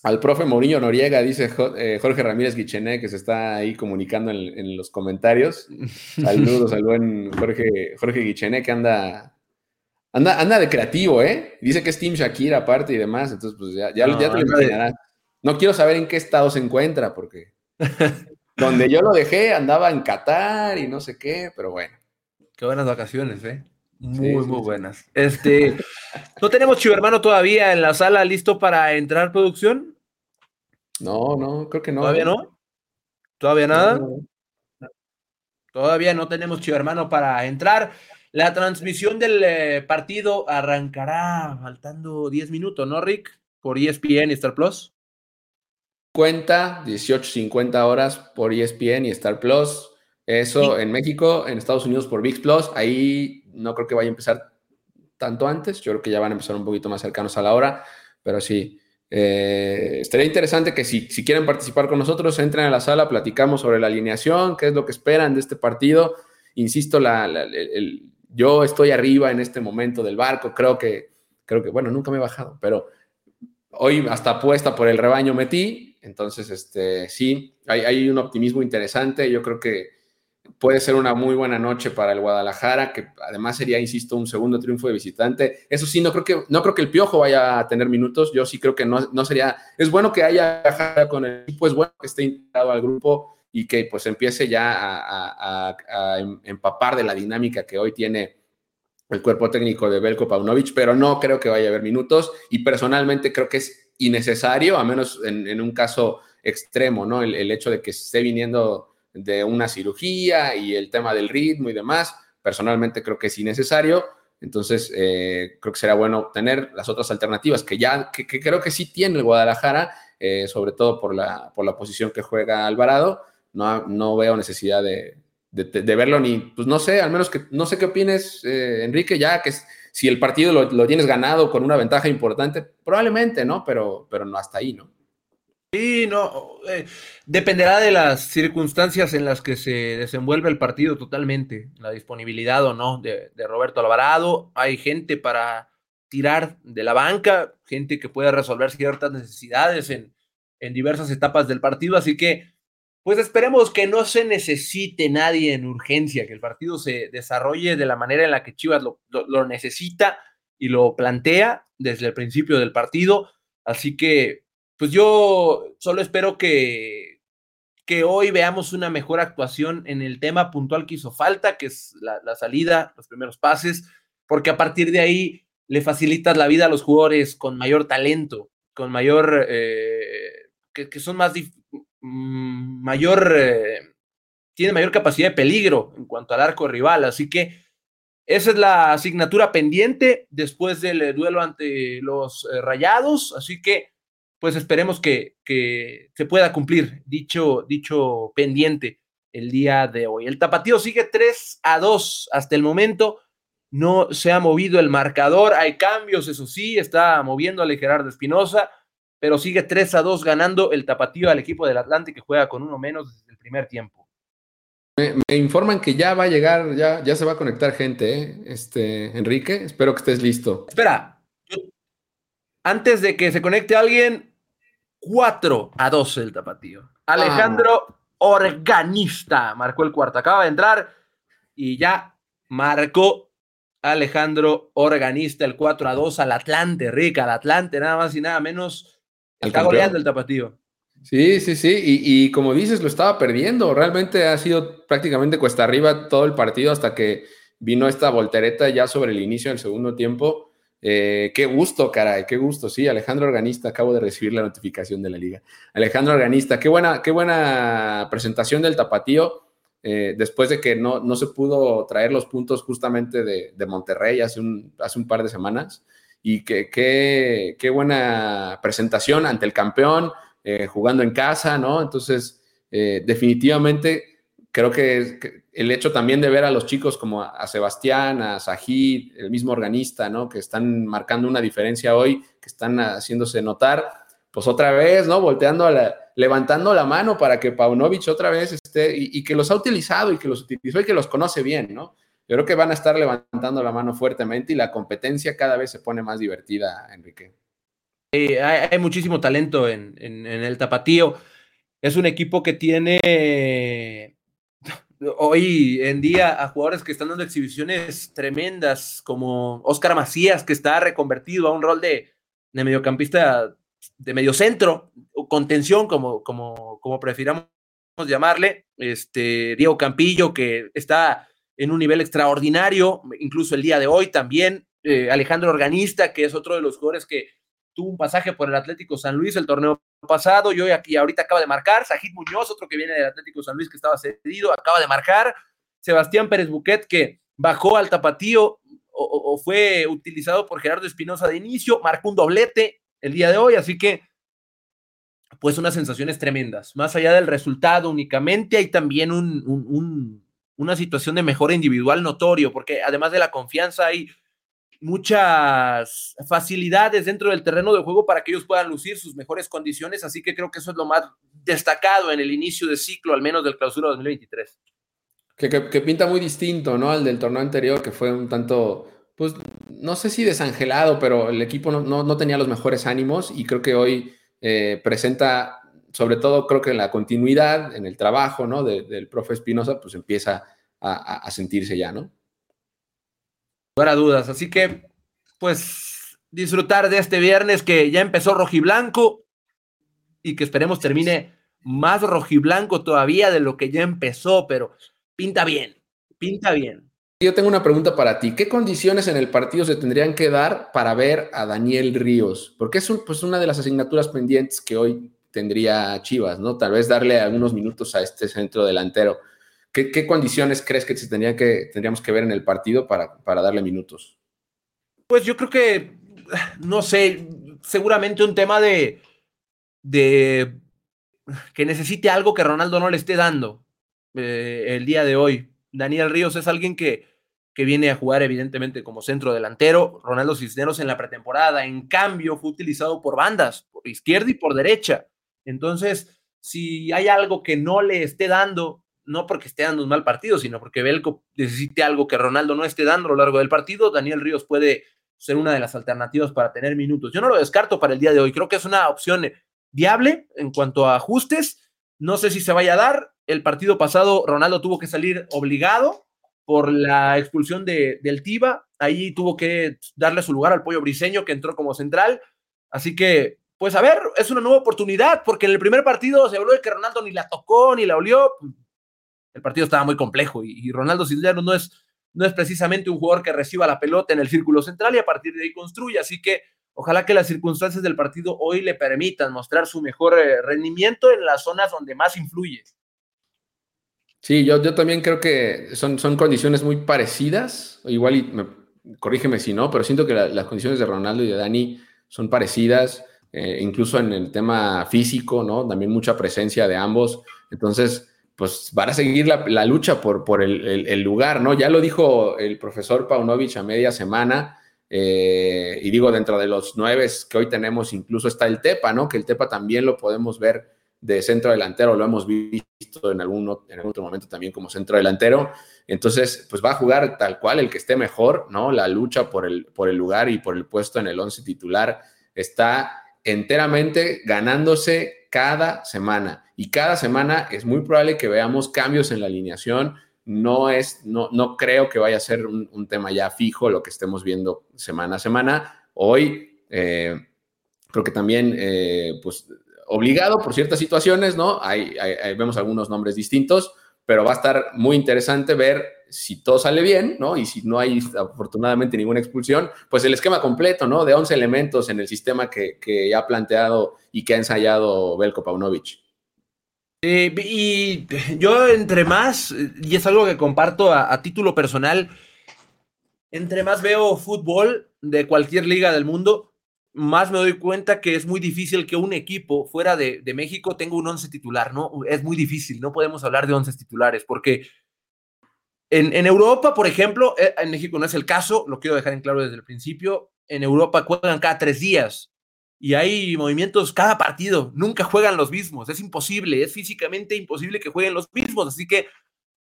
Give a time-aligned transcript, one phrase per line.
[0.03, 4.89] al profe Mourinho Noriega, dice Jorge Ramírez Guichené, que se está ahí comunicando en, los
[4.89, 5.67] comentarios.
[6.15, 9.36] Saludos al buen Jorge, Jorge Guichené, que anda
[10.17, 11.59] Anda, anda de creativo, ¿eh?
[11.61, 14.39] Dice que es Team Shakira aparte y demás, entonces pues ya, ya, no, te lo
[14.39, 14.93] imaginarás.
[15.43, 17.53] No quiero saber en qué estado se encuentra, porque
[18.57, 21.95] donde yo lo dejé andaba en Qatar y no sé qué, pero bueno.
[22.55, 23.63] Qué buenas vacaciones, ¿eh?
[23.99, 25.05] Muy, muy buenas.
[25.13, 25.77] Este,
[26.41, 29.99] ¿no tenemos Chivermano todavía en la sala listo para entrar producción?
[30.99, 32.01] No, no, creo que no.
[32.01, 32.57] ¿Todavía no?
[33.37, 33.99] ¿Todavía nada?
[35.71, 37.91] Todavía no tenemos Chivermano para entrar.
[38.37, 43.31] La transmisión del eh, partido arrancará faltando 10 minutos, ¿no, Rick?
[43.59, 44.93] Por ESPN y Star Plus.
[46.13, 49.89] Cuenta 18.50 horas por ESPN y Star Plus.
[50.27, 52.69] Eso en México, en Estados Unidos por VIX Plus.
[52.75, 54.53] Ahí no creo que vaya a empezar
[55.17, 55.81] tanto antes.
[55.81, 57.85] Yo creo que ya van a empezar un poquito más cercanos a la hora.
[58.21, 62.81] Pero sí, eh, estaría interesante que si, si, quieren participar con nosotros, entren a la
[62.81, 66.17] sala, platicamos sobre la alineación, qué es lo que esperan de este partido.
[66.53, 71.11] Insisto, la, el, yo estoy arriba en este momento del barco, creo que,
[71.45, 72.87] creo que, bueno, nunca me he bajado, pero
[73.71, 79.41] hoy hasta apuesta por el rebaño metí, entonces este, sí, hay, un optimismo interesante, yo
[79.41, 79.97] creo que
[80.57, 84.59] puede ser una muy buena noche para el Guadalajara, que además sería, insisto, un segundo
[84.59, 85.67] triunfo de visitante.
[85.69, 88.31] Eso sí, no creo que, no creo que el Piojo vaya a tener minutos.
[88.33, 89.57] Yo sí creo que no, no sería.
[89.77, 90.63] Es bueno que haya
[91.09, 94.75] con el equipo, es bueno que esté integrado al grupo y que pues empiece ya
[94.77, 95.75] a,
[96.19, 98.37] em, empapar de la dinámica que hoy tiene
[99.09, 102.59] el cuerpo técnico de Belko Paunovic, pero no creo que vaya a haber minutos y
[102.59, 107.23] personalmente creo que es innecesario, a menos en, un caso extremo, ¿no?
[107.23, 111.71] El, el hecho de que esté viniendo de una cirugía y el tema del ritmo
[111.71, 112.15] y demás.
[112.43, 114.05] Personalmente creo que es innecesario.
[114.39, 118.69] Entonces, eh, creo que será bueno tener las otras alternativas que ya, que, creo que
[118.69, 123.23] sí tiene el Guadalajara, eh, sobre todo por la, por la posición que juega Alvarado.
[123.53, 125.17] No, no veo necesidad de,
[125.51, 129.17] de, verlo ni, pues no sé, al menos que, no sé qué opines, eh, Enrique,
[129.17, 129.51] ya que
[129.91, 133.63] si el partido lo, tienes ganado con una ventaja importante, probablemente, ¿no?
[133.65, 134.91] Pero, pero no hasta ahí, ¿no?
[135.73, 136.85] Sí, no, eh,
[137.25, 142.73] dependerá de las circunstancias en las que se desenvuelve el partido totalmente, la disponibilidad o
[142.73, 144.51] no de, Roberto Alvarado.
[144.55, 145.69] Hay gente para
[146.09, 150.13] tirar de la banca, gente que puede resolver ciertas necesidades en,
[150.59, 152.53] en diversas etapas del partido, así que
[153.07, 157.85] pues esperemos que no se necesite nadie en urgencia, que el partido se desarrolle de
[157.85, 160.19] la manera en la que Chivas lo, necesita
[160.57, 163.29] y lo plantea desde el principio del partido.
[163.63, 164.43] Así que
[164.75, 167.21] pues yo solo espero que,
[167.85, 171.95] que hoy veamos una mejor actuación en el tema puntual que hizo falta, que es
[172.01, 173.89] la, salida, los primeros pases,
[174.27, 178.51] porque a partir de ahí le facilitas la vida a los jugadores con mayor talento,
[178.73, 181.31] con mayor, eh, que, son más,
[181.66, 181.66] mm,
[182.01, 183.79] mayor, eh,
[184.55, 187.65] tiene mayor capacidad de peligro en cuanto al arco rival, así que
[188.25, 193.93] esa es la asignatura pendiente después del duelo ante los eh, Rayados, así que
[194.39, 199.01] pues esperemos que, se pueda cumplir dicho, dicho pendiente
[199.33, 200.27] el día de hoy.
[200.27, 203.19] El tapatío sigue 3 a 2 hasta el momento.
[203.71, 205.53] No se ha movido el marcador.
[205.53, 208.69] Hay cambios, eso sí, está moviendo a Gerardo Espinosa,
[209.19, 212.63] pero sigue 3 a 2 ganando el tapatío al equipo del Atlante que juega con
[212.63, 214.07] uno menos desde el primer tiempo.
[214.97, 218.41] Me, informan que ya va a llegar, ya, ya se va a conectar gente, ¿eh?
[218.45, 219.63] este, Enrique.
[219.63, 220.65] Espero que estés listo.
[220.67, 221.21] Espera,
[222.63, 224.33] antes de que se conecte alguien,
[224.99, 226.89] 4 a 2 el tapatío.
[227.05, 230.19] Alejandro Organista marcó el cuarto.
[230.19, 230.93] Acaba de entrar
[231.55, 232.17] y ya
[232.49, 233.31] marcó
[233.81, 238.39] Alejandro Organista el 4 a 2 al Atlante, Rica, al Atlante, nada más y nada
[238.39, 238.96] menos.
[239.39, 240.57] Está goleando el tapatío.
[241.03, 241.69] Sí, sí, sí.
[241.69, 243.73] Y, y, como dices, lo estaba perdiendo.
[243.73, 247.25] Realmente ha sido prácticamente cuesta arriba todo el partido hasta que
[247.59, 250.47] vino esta voltereta ya sobre el inicio del segundo tiempo
[250.81, 252.69] eh, qué gusto, caray, qué gusto.
[252.69, 255.41] Sí, Alejandro Organista, acabo de recibir la notificación de la liga.
[255.73, 259.43] Alejandro Organista, qué buena, qué buena presentación del tapatío.
[259.83, 264.21] Eh, después de que no, no, se pudo traer los puntos justamente de, de Monterrey
[264.21, 265.85] hace un, hace un, par de semanas.
[266.29, 270.11] Y qué qué buena presentación ante el campeón,
[270.43, 271.81] eh, jugando en casa, ¿no?
[271.81, 274.17] Entonces, definitivamente
[274.57, 279.15] creo que, el hecho también de ver a los chicos como a, Sebastián, a Sajid,
[279.15, 280.27] el mismo organista, ¿no?
[280.27, 283.87] Que están marcando una diferencia hoy, que están haciéndose notar,
[284.31, 285.21] pues otra vez, ¿no?
[285.21, 289.51] Volteando a la, levantando la mano para que Paunovic otra vez esté, y, que los
[289.51, 291.95] ha utilizado y que los utilizó y que los conoce bien, ¿no?
[292.27, 295.71] Yo creo que van a estar levantando la mano fuertemente y la competencia cada vez
[295.71, 297.35] se pone más divertida, Enrique.
[298.11, 301.15] hay, muchísimo talento en, en el tapatío.
[301.81, 302.99] Es un equipo que tiene
[305.17, 310.79] hoy en día a jugadores que están dando exhibiciones tremendas, como Oscar Macías, que está
[310.79, 312.09] reconvertido a un rol de,
[312.51, 313.55] de mediocampista
[313.97, 314.91] de mediocentro,
[315.29, 317.45] contención, como, como, como prefiramos
[318.05, 324.07] llamarle, este, Diego Campillo, que está en un nivel extraordinario, incluso el día de hoy
[324.07, 327.29] también, eh, Alejandro Organista, que es otro de los jugadores que
[327.73, 331.23] tuvo un pasaje por el Atlético San Luis el torneo pasado y hoy aquí ahorita
[331.23, 331.85] acaba de marcar.
[331.85, 335.35] Sajid Muñoz, otro que viene del Atlético San Luis que estaba cedido, acaba de marcar.
[335.79, 338.59] Sebastián Pérez Buquet, que bajó al tapatío
[338.99, 343.53] o, fue utilizado por Gerardo Espinosa de inicio, marcó un doblete el día de hoy,
[343.53, 344.01] así que
[345.39, 346.75] pues unas sensaciones tremendas.
[346.75, 350.25] Más allá del resultado únicamente, hay también un,
[350.57, 354.09] una situación de mejora individual notorio, porque además de la confianza hay
[354.79, 360.03] muchas facilidades dentro del terreno de juego para que ellos puedan lucir sus mejores condiciones,
[360.03, 361.03] así que creo que eso es lo más
[361.45, 364.59] destacado en el inicio de ciclo, al menos del clausura 2023.
[365.37, 366.91] Que, que, pinta muy distinto, ¿no?
[366.91, 369.33] Al del torneo anterior, que fue un tanto pues
[369.69, 373.73] no sé si desangelado, pero el equipo no, tenía los mejores ánimos y creo que
[373.73, 375.59] hoy eh, presenta,
[375.97, 378.63] sobre todo creo que la continuidad en el trabajo ¿no?
[378.63, 380.43] del profe Espinosa, pues empieza
[380.79, 382.11] a, sentirse ya, ¿no?
[383.73, 384.85] Para dudas, así que
[385.39, 389.25] pues disfrutar de este viernes que ya empezó rojiblanco
[390.21, 394.73] y que esperemos termine más rojiblanco todavía de lo que ya empezó, pero
[395.15, 395.81] pinta bien,
[396.19, 396.91] pinta bien.
[397.19, 398.35] Yo tengo una pregunta para ti.
[398.35, 402.55] ¿Qué condiciones en el partido se tendrían que dar para ver a Daniel Ríos?
[402.59, 406.57] Porque es pues, una de las asignaturas pendientes que hoy tendría Chivas, ¿no?
[406.57, 409.19] Tal vez darle algunos minutos a este centro delantero.
[409.71, 413.43] ¿Qué, condiciones crees que, se tendría que tendríamos que ver en el partido para, para
[413.43, 414.17] darle minutos?
[415.05, 415.91] Pues yo creo que,
[416.65, 417.29] no sé,
[417.61, 418.99] seguramente un tema de,
[419.83, 420.55] de
[421.53, 423.63] que necesite algo que Ronaldo no le esté dando
[424.15, 425.51] eh, el día de hoy.
[425.71, 427.05] Daniel Ríos es alguien que,
[427.53, 430.01] que viene a jugar evidentemente como centro delantero.
[430.03, 434.55] Ronaldo Cisneros en la pretemporada, en cambio, fue utilizado por bandas, por izquierda y por
[434.55, 435.05] derecha.
[435.47, 440.03] Entonces, si hay algo que no le esté dando, no porque esté dando un mal
[440.03, 443.49] partido, sino porque Belco necesite algo que Ronaldo no esté dando a lo largo del
[443.49, 444.83] partido, Daniel Ríos puede
[445.17, 447.11] ser una de las alternativas para tener minutos.
[447.13, 449.31] Yo no lo descarto para el día de hoy, creo que es una opción
[449.71, 451.63] viable en cuanto a ajustes.
[451.97, 456.05] No sé si se vaya a dar, el partido pasado Ronaldo tuvo que salir obligado
[456.45, 458.67] por la expulsión de, del Tiba.
[458.79, 462.21] Ahí tuvo que darle su lugar al pollo briseño que entró como central.
[462.69, 466.37] Así que, pues a ver, es una nueva oportunidad porque en el primer partido se
[466.37, 468.31] habló de que Ronaldo ni la tocó ni la olió.
[469.33, 471.71] El partido estaba muy complejo y, Ronaldo Cisneros no es,
[472.13, 475.05] no es precisamente un jugador que reciba la pelota en el círculo central y a
[475.05, 475.99] partir de ahí construye.
[475.99, 476.41] Así que
[476.73, 481.25] ojalá que las circunstancias del partido hoy le permitan mostrar su mejor eh, rendimiento en
[481.25, 482.63] las zonas donde más influye.
[484.21, 487.81] Sí, yo, yo también creo que son, son condiciones muy parecidas.
[487.85, 488.33] Igual, y
[488.99, 493.03] corrígeme si no, pero siento que las condiciones de Ronaldo y de Dani son parecidas,
[493.31, 495.67] eh, incluso en el tema físico, ¿no?
[495.67, 497.21] También mucha presencia de ambos.
[497.51, 501.53] Entonces, pues van a seguir la, lucha por, el, lugar, ¿no?
[501.53, 504.59] Ya lo dijo el profesor Paunovic a media semana.
[504.89, 509.09] Eh, y digo, dentro de los nueve que hoy tenemos, incluso está el Tepa, ¿no?
[509.09, 513.57] Que el Tepa también lo podemos ver de centro delantero, lo hemos visto en algún,
[513.69, 515.51] en algún otro momento también como centro delantero.
[515.87, 518.71] Entonces, pues va a jugar tal cual el que esté mejor, ¿no?
[518.71, 522.01] La lucha por el, por el lugar y por el puesto en el once titular
[522.35, 526.45] está enteramente ganándose cada semana.
[526.55, 529.95] Y cada semana es muy probable que veamos cambios en la alineación.
[530.23, 533.89] No, es, no, no creo que vaya a ser un, tema ya fijo lo que
[533.89, 535.89] estemos viendo semana a semana.
[535.93, 537.19] Hoy eh,
[537.91, 539.47] creo que también, eh, pues
[539.87, 541.59] obligado por ciertas situaciones, ¿no?
[541.61, 541.95] Hay,
[542.37, 543.73] vemos algunos nombres distintos,
[544.07, 547.35] pero va a estar muy interesante ver si todo sale bien, ¿no?
[547.35, 551.03] Y si no hay afortunadamente ninguna expulsión, pues el esquema completo, ¿no?
[551.03, 555.43] De 11 elementos en el sistema que, que ha planteado y que ha ensayado Belko
[555.43, 555.99] Paunovic.
[557.01, 558.07] y
[558.39, 562.09] yo entre más, y es algo que comparto a título personal,
[563.29, 566.46] entre más veo fútbol de cualquier liga del mundo,
[566.97, 570.95] más me doy cuenta que es muy difícil que un equipo fuera de, México tenga
[570.95, 571.91] un once titular, ¿no?
[572.07, 574.67] Es muy difícil, no podemos hablar de once titulares, porque
[575.91, 579.21] en, Europa, por ejemplo, eh, en México no es el caso, lo quiero dejar en
[579.21, 582.31] claro desde el principio, en Europa juegan cada tres días
[582.79, 587.89] y hay movimientos cada partido, nunca juegan los mismos, es imposible, es físicamente imposible que
[587.89, 589.07] jueguen los mismos, así que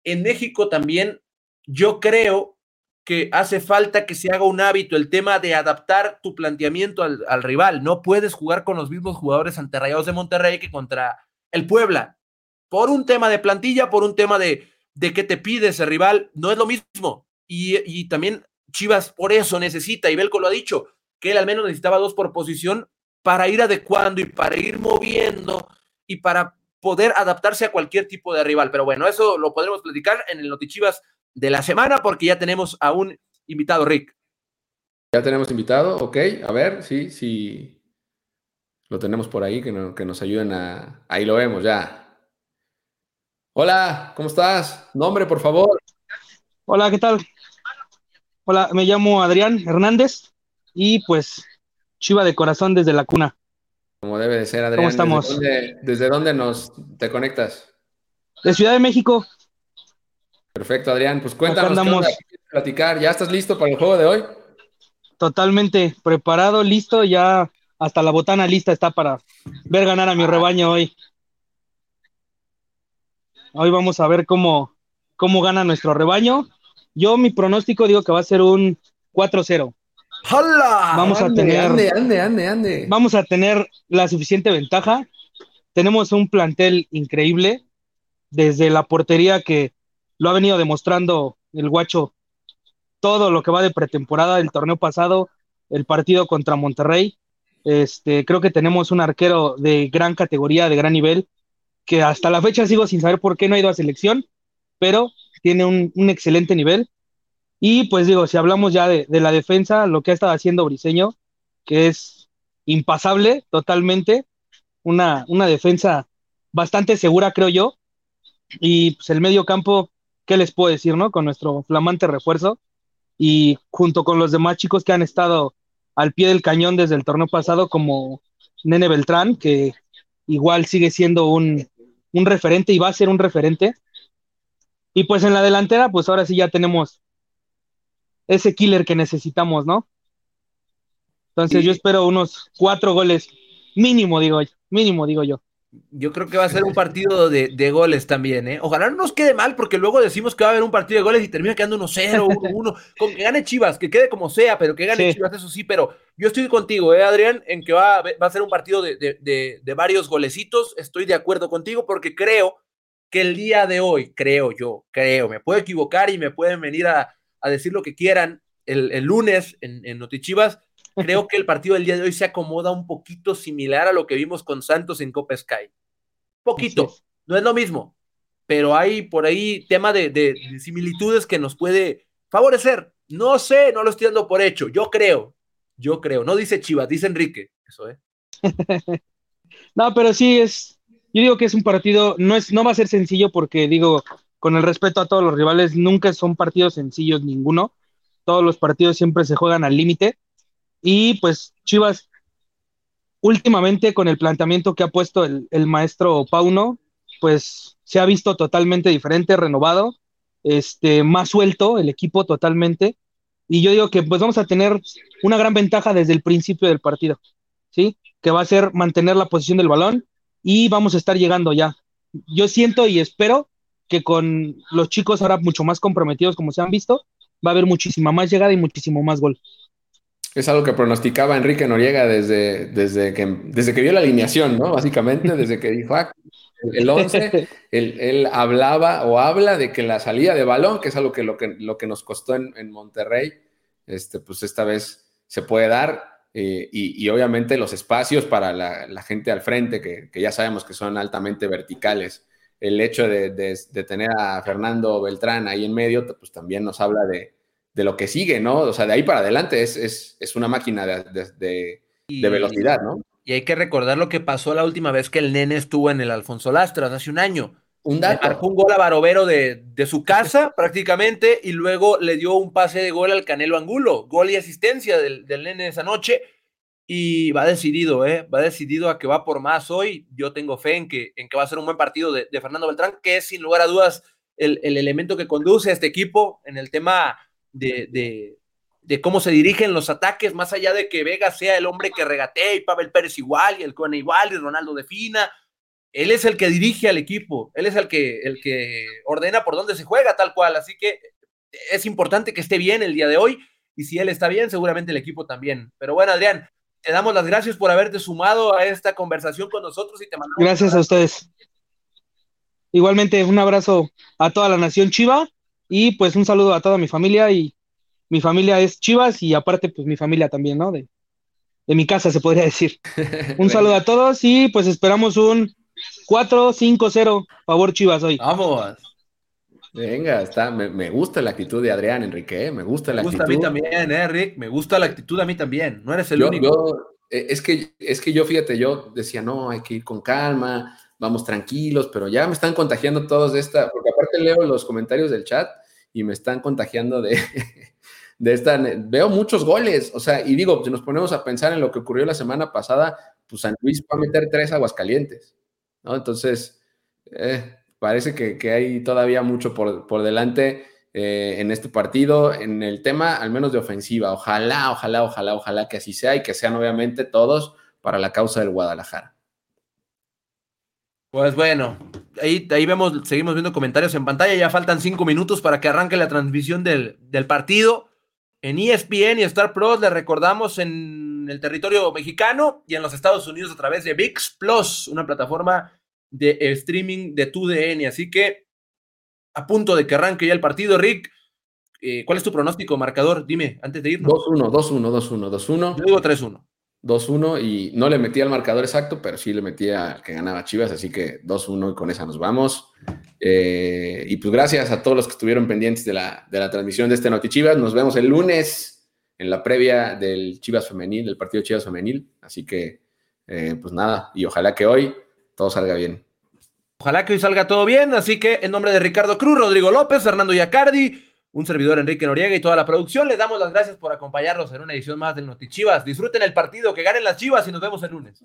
[0.04, 1.20] en México también
[1.66, 2.58] yo creo
[3.04, 7.42] que hace falta que se haga un hábito el tema de adaptar tu planteamiento al,
[7.42, 7.82] rival.
[7.82, 12.18] No puedes jugar con los mismos jugadores ante Rayados de Monterrey que contra el Puebla.
[12.68, 16.30] Por un tema de plantilla, por un tema de, de qué te pide ese rival,
[16.34, 17.26] no es lo mismo.
[17.48, 20.86] Y, también Chivas por eso necesita, y Belco lo ha dicho,
[21.20, 22.88] que él al menos necesitaba dos por posición
[23.22, 25.68] para ir adecuando y para ir moviendo
[26.06, 28.70] y para poder adaptarse a cualquier tipo de rival.
[28.70, 31.02] Pero bueno, eso lo podremos platicar en el Notichivas
[31.34, 34.14] de la semana porque ya tenemos a un invitado, Rick.
[35.14, 36.16] Ya tenemos invitado, ok.
[36.46, 37.78] A ver, sí, sí.
[38.88, 41.04] Lo tenemos por ahí, que, que nos ayuden a...
[41.08, 42.18] Ahí lo vemos ya.
[43.54, 44.88] Hola, ¿cómo estás?
[44.94, 45.78] Nombre, por favor.
[46.64, 47.20] Hola, ¿qué tal?
[48.44, 50.32] Hola, me llamo Adrián Hernández
[50.74, 51.44] y pues
[51.98, 53.36] chiva de corazón desde la cuna.
[54.00, 54.78] Como debe de ser, Adrián.
[54.78, 55.38] ¿Cómo estamos?
[55.38, 57.72] ¿Desde dónde, nos te conectas?
[58.42, 59.26] De Ciudad de México.
[60.52, 61.20] Perfecto, Adrián.
[61.20, 62.06] Pues cuéntanos andamos.
[62.50, 63.00] platicar.
[63.00, 64.24] ¿Ya estás listo para el juego de hoy?
[65.16, 67.04] Totalmente preparado, listo.
[67.04, 69.18] Ya hasta la botana lista está para
[69.64, 70.94] ver ganar a mi rebaño hoy.
[73.54, 74.74] Hoy vamos a ver cómo,
[75.16, 76.48] cómo gana nuestro rebaño.
[76.94, 78.78] Yo mi pronóstico digo que va a ser un
[79.12, 79.74] 4-0.
[80.24, 80.94] ¡Hala!
[80.96, 82.86] Vamos a tener, ande, ande, ande, ande.
[82.88, 85.06] vamos a tener la suficiente ventaja.
[85.72, 87.64] Tenemos un plantel increíble,
[88.30, 89.72] desde la portería que
[90.22, 92.14] lo ha venido demostrando el guacho
[93.00, 95.28] todo lo que va de pretemporada, el torneo pasado,
[95.68, 97.18] el partido contra Monterrey.
[97.64, 101.28] Este, creo que tenemos un arquero de gran categoría, de gran nivel,
[101.84, 104.24] que hasta la fecha sigo sin saber por qué no ha ido a selección,
[104.78, 105.10] pero
[105.42, 106.88] tiene un, excelente nivel.
[107.58, 110.64] Y pues digo, si hablamos ya de, de la defensa, lo que ha estado haciendo
[110.64, 111.16] Briseño,
[111.64, 112.28] que es
[112.64, 114.24] impasable totalmente,
[114.84, 116.06] una, una defensa
[116.52, 117.74] bastante segura, creo yo.
[118.60, 119.90] Y pues el medio campo,
[120.26, 121.10] ¿qué les puedo decir, no?
[121.10, 122.58] Con nuestro flamante refuerzo
[123.18, 125.54] y junto con los demás chicos que han estado
[125.96, 128.22] al pie del cañón desde el torneo pasado, como
[128.64, 129.74] Nene Beltrán, que
[130.26, 131.68] igual sigue siendo un,
[132.12, 133.74] un referente y va a ser un referente.
[134.94, 137.02] Y pues en la delantera, pues ahora sí ya tenemos
[138.26, 139.86] ese killer que necesitamos, ¿no?
[141.30, 141.66] Entonces Sí.
[141.66, 143.28] yo espero unos cuatro goles
[143.74, 145.42] mínimo, digo, mínimo, digo yo.
[145.90, 148.58] Yo creo que va a ser un partido de, de goles también, ¿eh?
[148.60, 151.02] Ojalá no nos quede mal, porque luego decimos que va a haber un partido de
[151.04, 152.76] goles y termina quedando 1-0, 1-1.
[152.98, 155.14] Con que gane Chivas, que quede como sea, pero que gane Sí.
[155.14, 155.64] Chivas, eso sí.
[155.64, 157.42] Pero yo estoy contigo, ¿eh, Adrián?
[157.46, 160.74] En que va, a- va a ser un partido de, de- de- varios golecitos.
[160.76, 162.56] Estoy de acuerdo contigo, porque creo
[163.10, 166.86] que el día de hoy, creo yo, creo, me puedo equivocar y me pueden venir
[166.86, 170.58] a, a decir lo que quieran el, el lunes en, en Notichivas.
[170.98, 174.06] Creo que el partido del día de hoy se acomoda un poquito similar a lo
[174.06, 175.70] que vimos con Santos en Copa Sky.
[176.42, 177.04] Poquito, es.
[177.26, 177.96] no es lo mismo,
[178.46, 182.92] pero hay por ahí tema de, de- de similitudes que nos puede favorecer.
[183.08, 184.68] No sé, no lo estoy dando por hecho.
[184.68, 185.34] Yo creo,
[185.76, 186.24] yo creo.
[186.24, 187.50] No dice Chivas, dice Enrique.
[187.66, 187.98] Eso, ¿eh?
[189.74, 190.80] No, pero sí es,
[191.12, 194.02] yo digo que es un partido, no es, no va a ser sencillo porque digo,
[194.38, 197.74] con el respeto a todos los rivales, nunca son partidos sencillos ninguno.
[198.24, 200.18] Todos los partidos siempre se juegan al límite.
[200.82, 202.08] Y pues Chivas,
[203.20, 206.78] últimamente con el planteamiento que ha puesto el, el maestro Pauno,
[207.20, 209.96] pues se ha visto totalmente diferente, renovado,
[210.42, 212.96] este, más suelto el equipo totalmente.
[213.48, 214.80] Y yo digo que pues vamos a tener
[215.22, 217.20] una gran ventaja desde el principio del partido,
[217.70, 217.96] ¿sí?
[218.20, 220.06] Que va a ser mantener la posición del balón
[220.42, 221.76] y vamos a estar llegando ya.
[222.26, 223.48] Yo siento y espero
[223.88, 227.04] que con los chicos ahora mucho más comprometidos como se han visto,
[227.46, 229.38] va a haber muchísima más llegada y muchísimo más gol.
[230.34, 234.72] Es algo que pronosticaba Enrique Noriega desde, desde, que, desde que vio la alineación, ¿no?
[234.72, 236.12] Básicamente, desde que dijo, ah,
[236.72, 240.96] el 11, él, él, hablaba o habla de que la salida de balón, que es
[240.96, 243.32] algo que lo que, lo que nos costó en, en Monterrey,
[243.86, 246.12] este, pues esta vez se puede dar.
[246.34, 250.32] Eh, y, y, obviamente los espacios para la, la gente al frente, que, que, ya
[250.32, 252.26] sabemos que son altamente verticales.
[252.58, 256.80] El hecho de, de, de, tener a Fernando Beltrán ahí en medio, pues también nos
[256.80, 257.34] habla de,
[257.74, 258.60] de lo que sigue, ¿no?
[258.60, 263.02] O sea, de ahí para adelante es, es, es una máquina de, de velocidad, ¿no?
[263.24, 266.00] Y hay que recordar lo que pasó la última vez que el nene estuvo en
[266.00, 267.54] el Alfonso Lastras, hace un año.
[267.84, 268.20] Un dato.
[268.22, 272.34] Le marcó un gol a Barovero de, de, su casa prácticamente y luego le dio
[272.34, 276.22] un pase de gol al Canelo Angulo, gol y asistencia del, del nene esa noche
[276.86, 278.28] y va decidido, ¿eh?
[278.32, 280.06] va decidido a que va por más hoy.
[280.14, 282.40] Yo tengo fe en que, en que va a ser un buen partido de, de
[282.40, 284.02] Fernando Beltrán, que es sin lugar a dudas
[284.36, 287.18] el, el, elemento que conduce a este equipo en el tema
[287.52, 288.38] de, de,
[288.80, 292.04] de, cómo se dirigen los ataques, más allá de que Vega sea el hombre que
[292.04, 295.30] regatea y Pavel Pérez igual, y el Cone igual, y Ronaldo defina.
[295.92, 299.56] Él es el que dirige al equipo, él es el que, el que ordena por
[299.56, 300.56] dónde se juega, tal cual.
[300.56, 301.00] Así que
[301.70, 303.38] es importante que esté bien el día de hoy,
[303.76, 305.72] y si él está bien, seguramente el equipo también.
[305.78, 306.48] Pero bueno, Adrián,
[306.80, 310.36] te damos las gracias por haberte sumado a esta conversación con nosotros y te mandamos.
[310.38, 311.30] Gracias a ustedes.
[312.72, 315.28] Igualmente, un abrazo a toda la nación Chiva
[315.74, 317.54] y pues un saludo a toda mi familia y
[318.10, 320.70] mi familia es Chivas y aparte pues mi familia también, ¿no?
[320.70, 320.86] De,
[321.66, 322.78] de mi casa se podría decir.
[323.38, 325.50] Un saludo a todos y pues esperamos un
[326.10, 328.18] 4-5-0 favor Chivas hoy.
[328.18, 328.76] Vamos.
[329.72, 332.52] Venga, está, me, me, gusta la actitud de Adrián Enrique, ¿eh?
[332.52, 333.46] me gusta la me gusta actitud.
[333.46, 336.20] a mí también, eh, Rick, me gusta la actitud a mí también, no eres el
[336.20, 336.44] yo, único.
[336.44, 340.02] Yo, eh, es, que, es que yo, fíjate, yo decía, no, hay que ir con
[340.02, 344.66] calma, vamos tranquilos, pero ya me están contagiando todos de esta, porque aparte leo los
[344.66, 345.48] comentarios del chat
[345.92, 347.18] y me están contagiando de,
[348.18, 351.60] de esta, veo muchos goles, o sea, y digo, si nos ponemos a pensar en
[351.60, 355.36] lo que ocurrió la semana pasada, pues San Luis va a meter tres aguascalientes,
[355.82, 355.94] ¿no?
[355.94, 356.62] Entonces,
[357.10, 360.64] eh, parece que, que, hay todavía mucho por, por delante
[360.94, 365.68] eh, en este partido, en el tema al menos de ofensiva, ojalá, ojalá, ojalá, ojalá
[365.68, 369.14] que así sea y que sean obviamente todos para la causa del Guadalajara.
[371.12, 371.76] Pues bueno,
[372.22, 374.34] ahí, ahí vemos, seguimos viendo comentarios en pantalla.
[374.34, 377.90] Ya faltan cinco minutos para que arranque la transmisión del, del partido.
[378.40, 383.28] en ESPN y Star Plus, le recordamos en el territorio mexicano y en los Estados
[383.28, 385.78] Unidos a través de VIX Plus, una plataforma
[386.10, 387.86] de streaming de TUDN.
[387.86, 388.46] Así que
[389.34, 391.10] a punto de que arranque ya el partido, Rick.
[391.82, 393.26] Eh, ¿Cuál es tu pronóstico, marcador?
[393.26, 394.10] Dime, antes de irnos.
[394.10, 395.76] 2-1, 2-1, 2-1, 2-1.
[395.76, 396.42] Yo digo 3-1.
[396.82, 400.44] 2-1 y no le metí al marcador exacto, pero sí le metí a que ganaba
[400.44, 402.72] Chivas, así que 2-1 y con esa nos vamos.
[403.20, 406.88] Eh, y pues gracias a todos los que estuvieron pendientes de la, de la transmisión
[406.88, 407.56] de este Noti Chivas.
[407.56, 412.10] Nos vemos el lunes en la previa del Chivas Femenil, del partido Chivas Femenil.
[412.20, 412.80] Así que,
[413.28, 414.94] eh, pues nada, y ojalá que hoy
[415.36, 416.04] todo salga bien.
[416.78, 420.02] Ojalá que hoy salga todo bien, así que en nombre de Ricardo Cruz, Rodrigo López,
[420.02, 423.08] Fernando Yacardi, un servidor Enrique Noriega y toda la producción.
[423.08, 425.84] Les damos las gracias por acompañarnos en una edición más del Notichivas.
[425.84, 428.22] Disfruten el partido, que ganen las Chivas y nos vemos el lunes.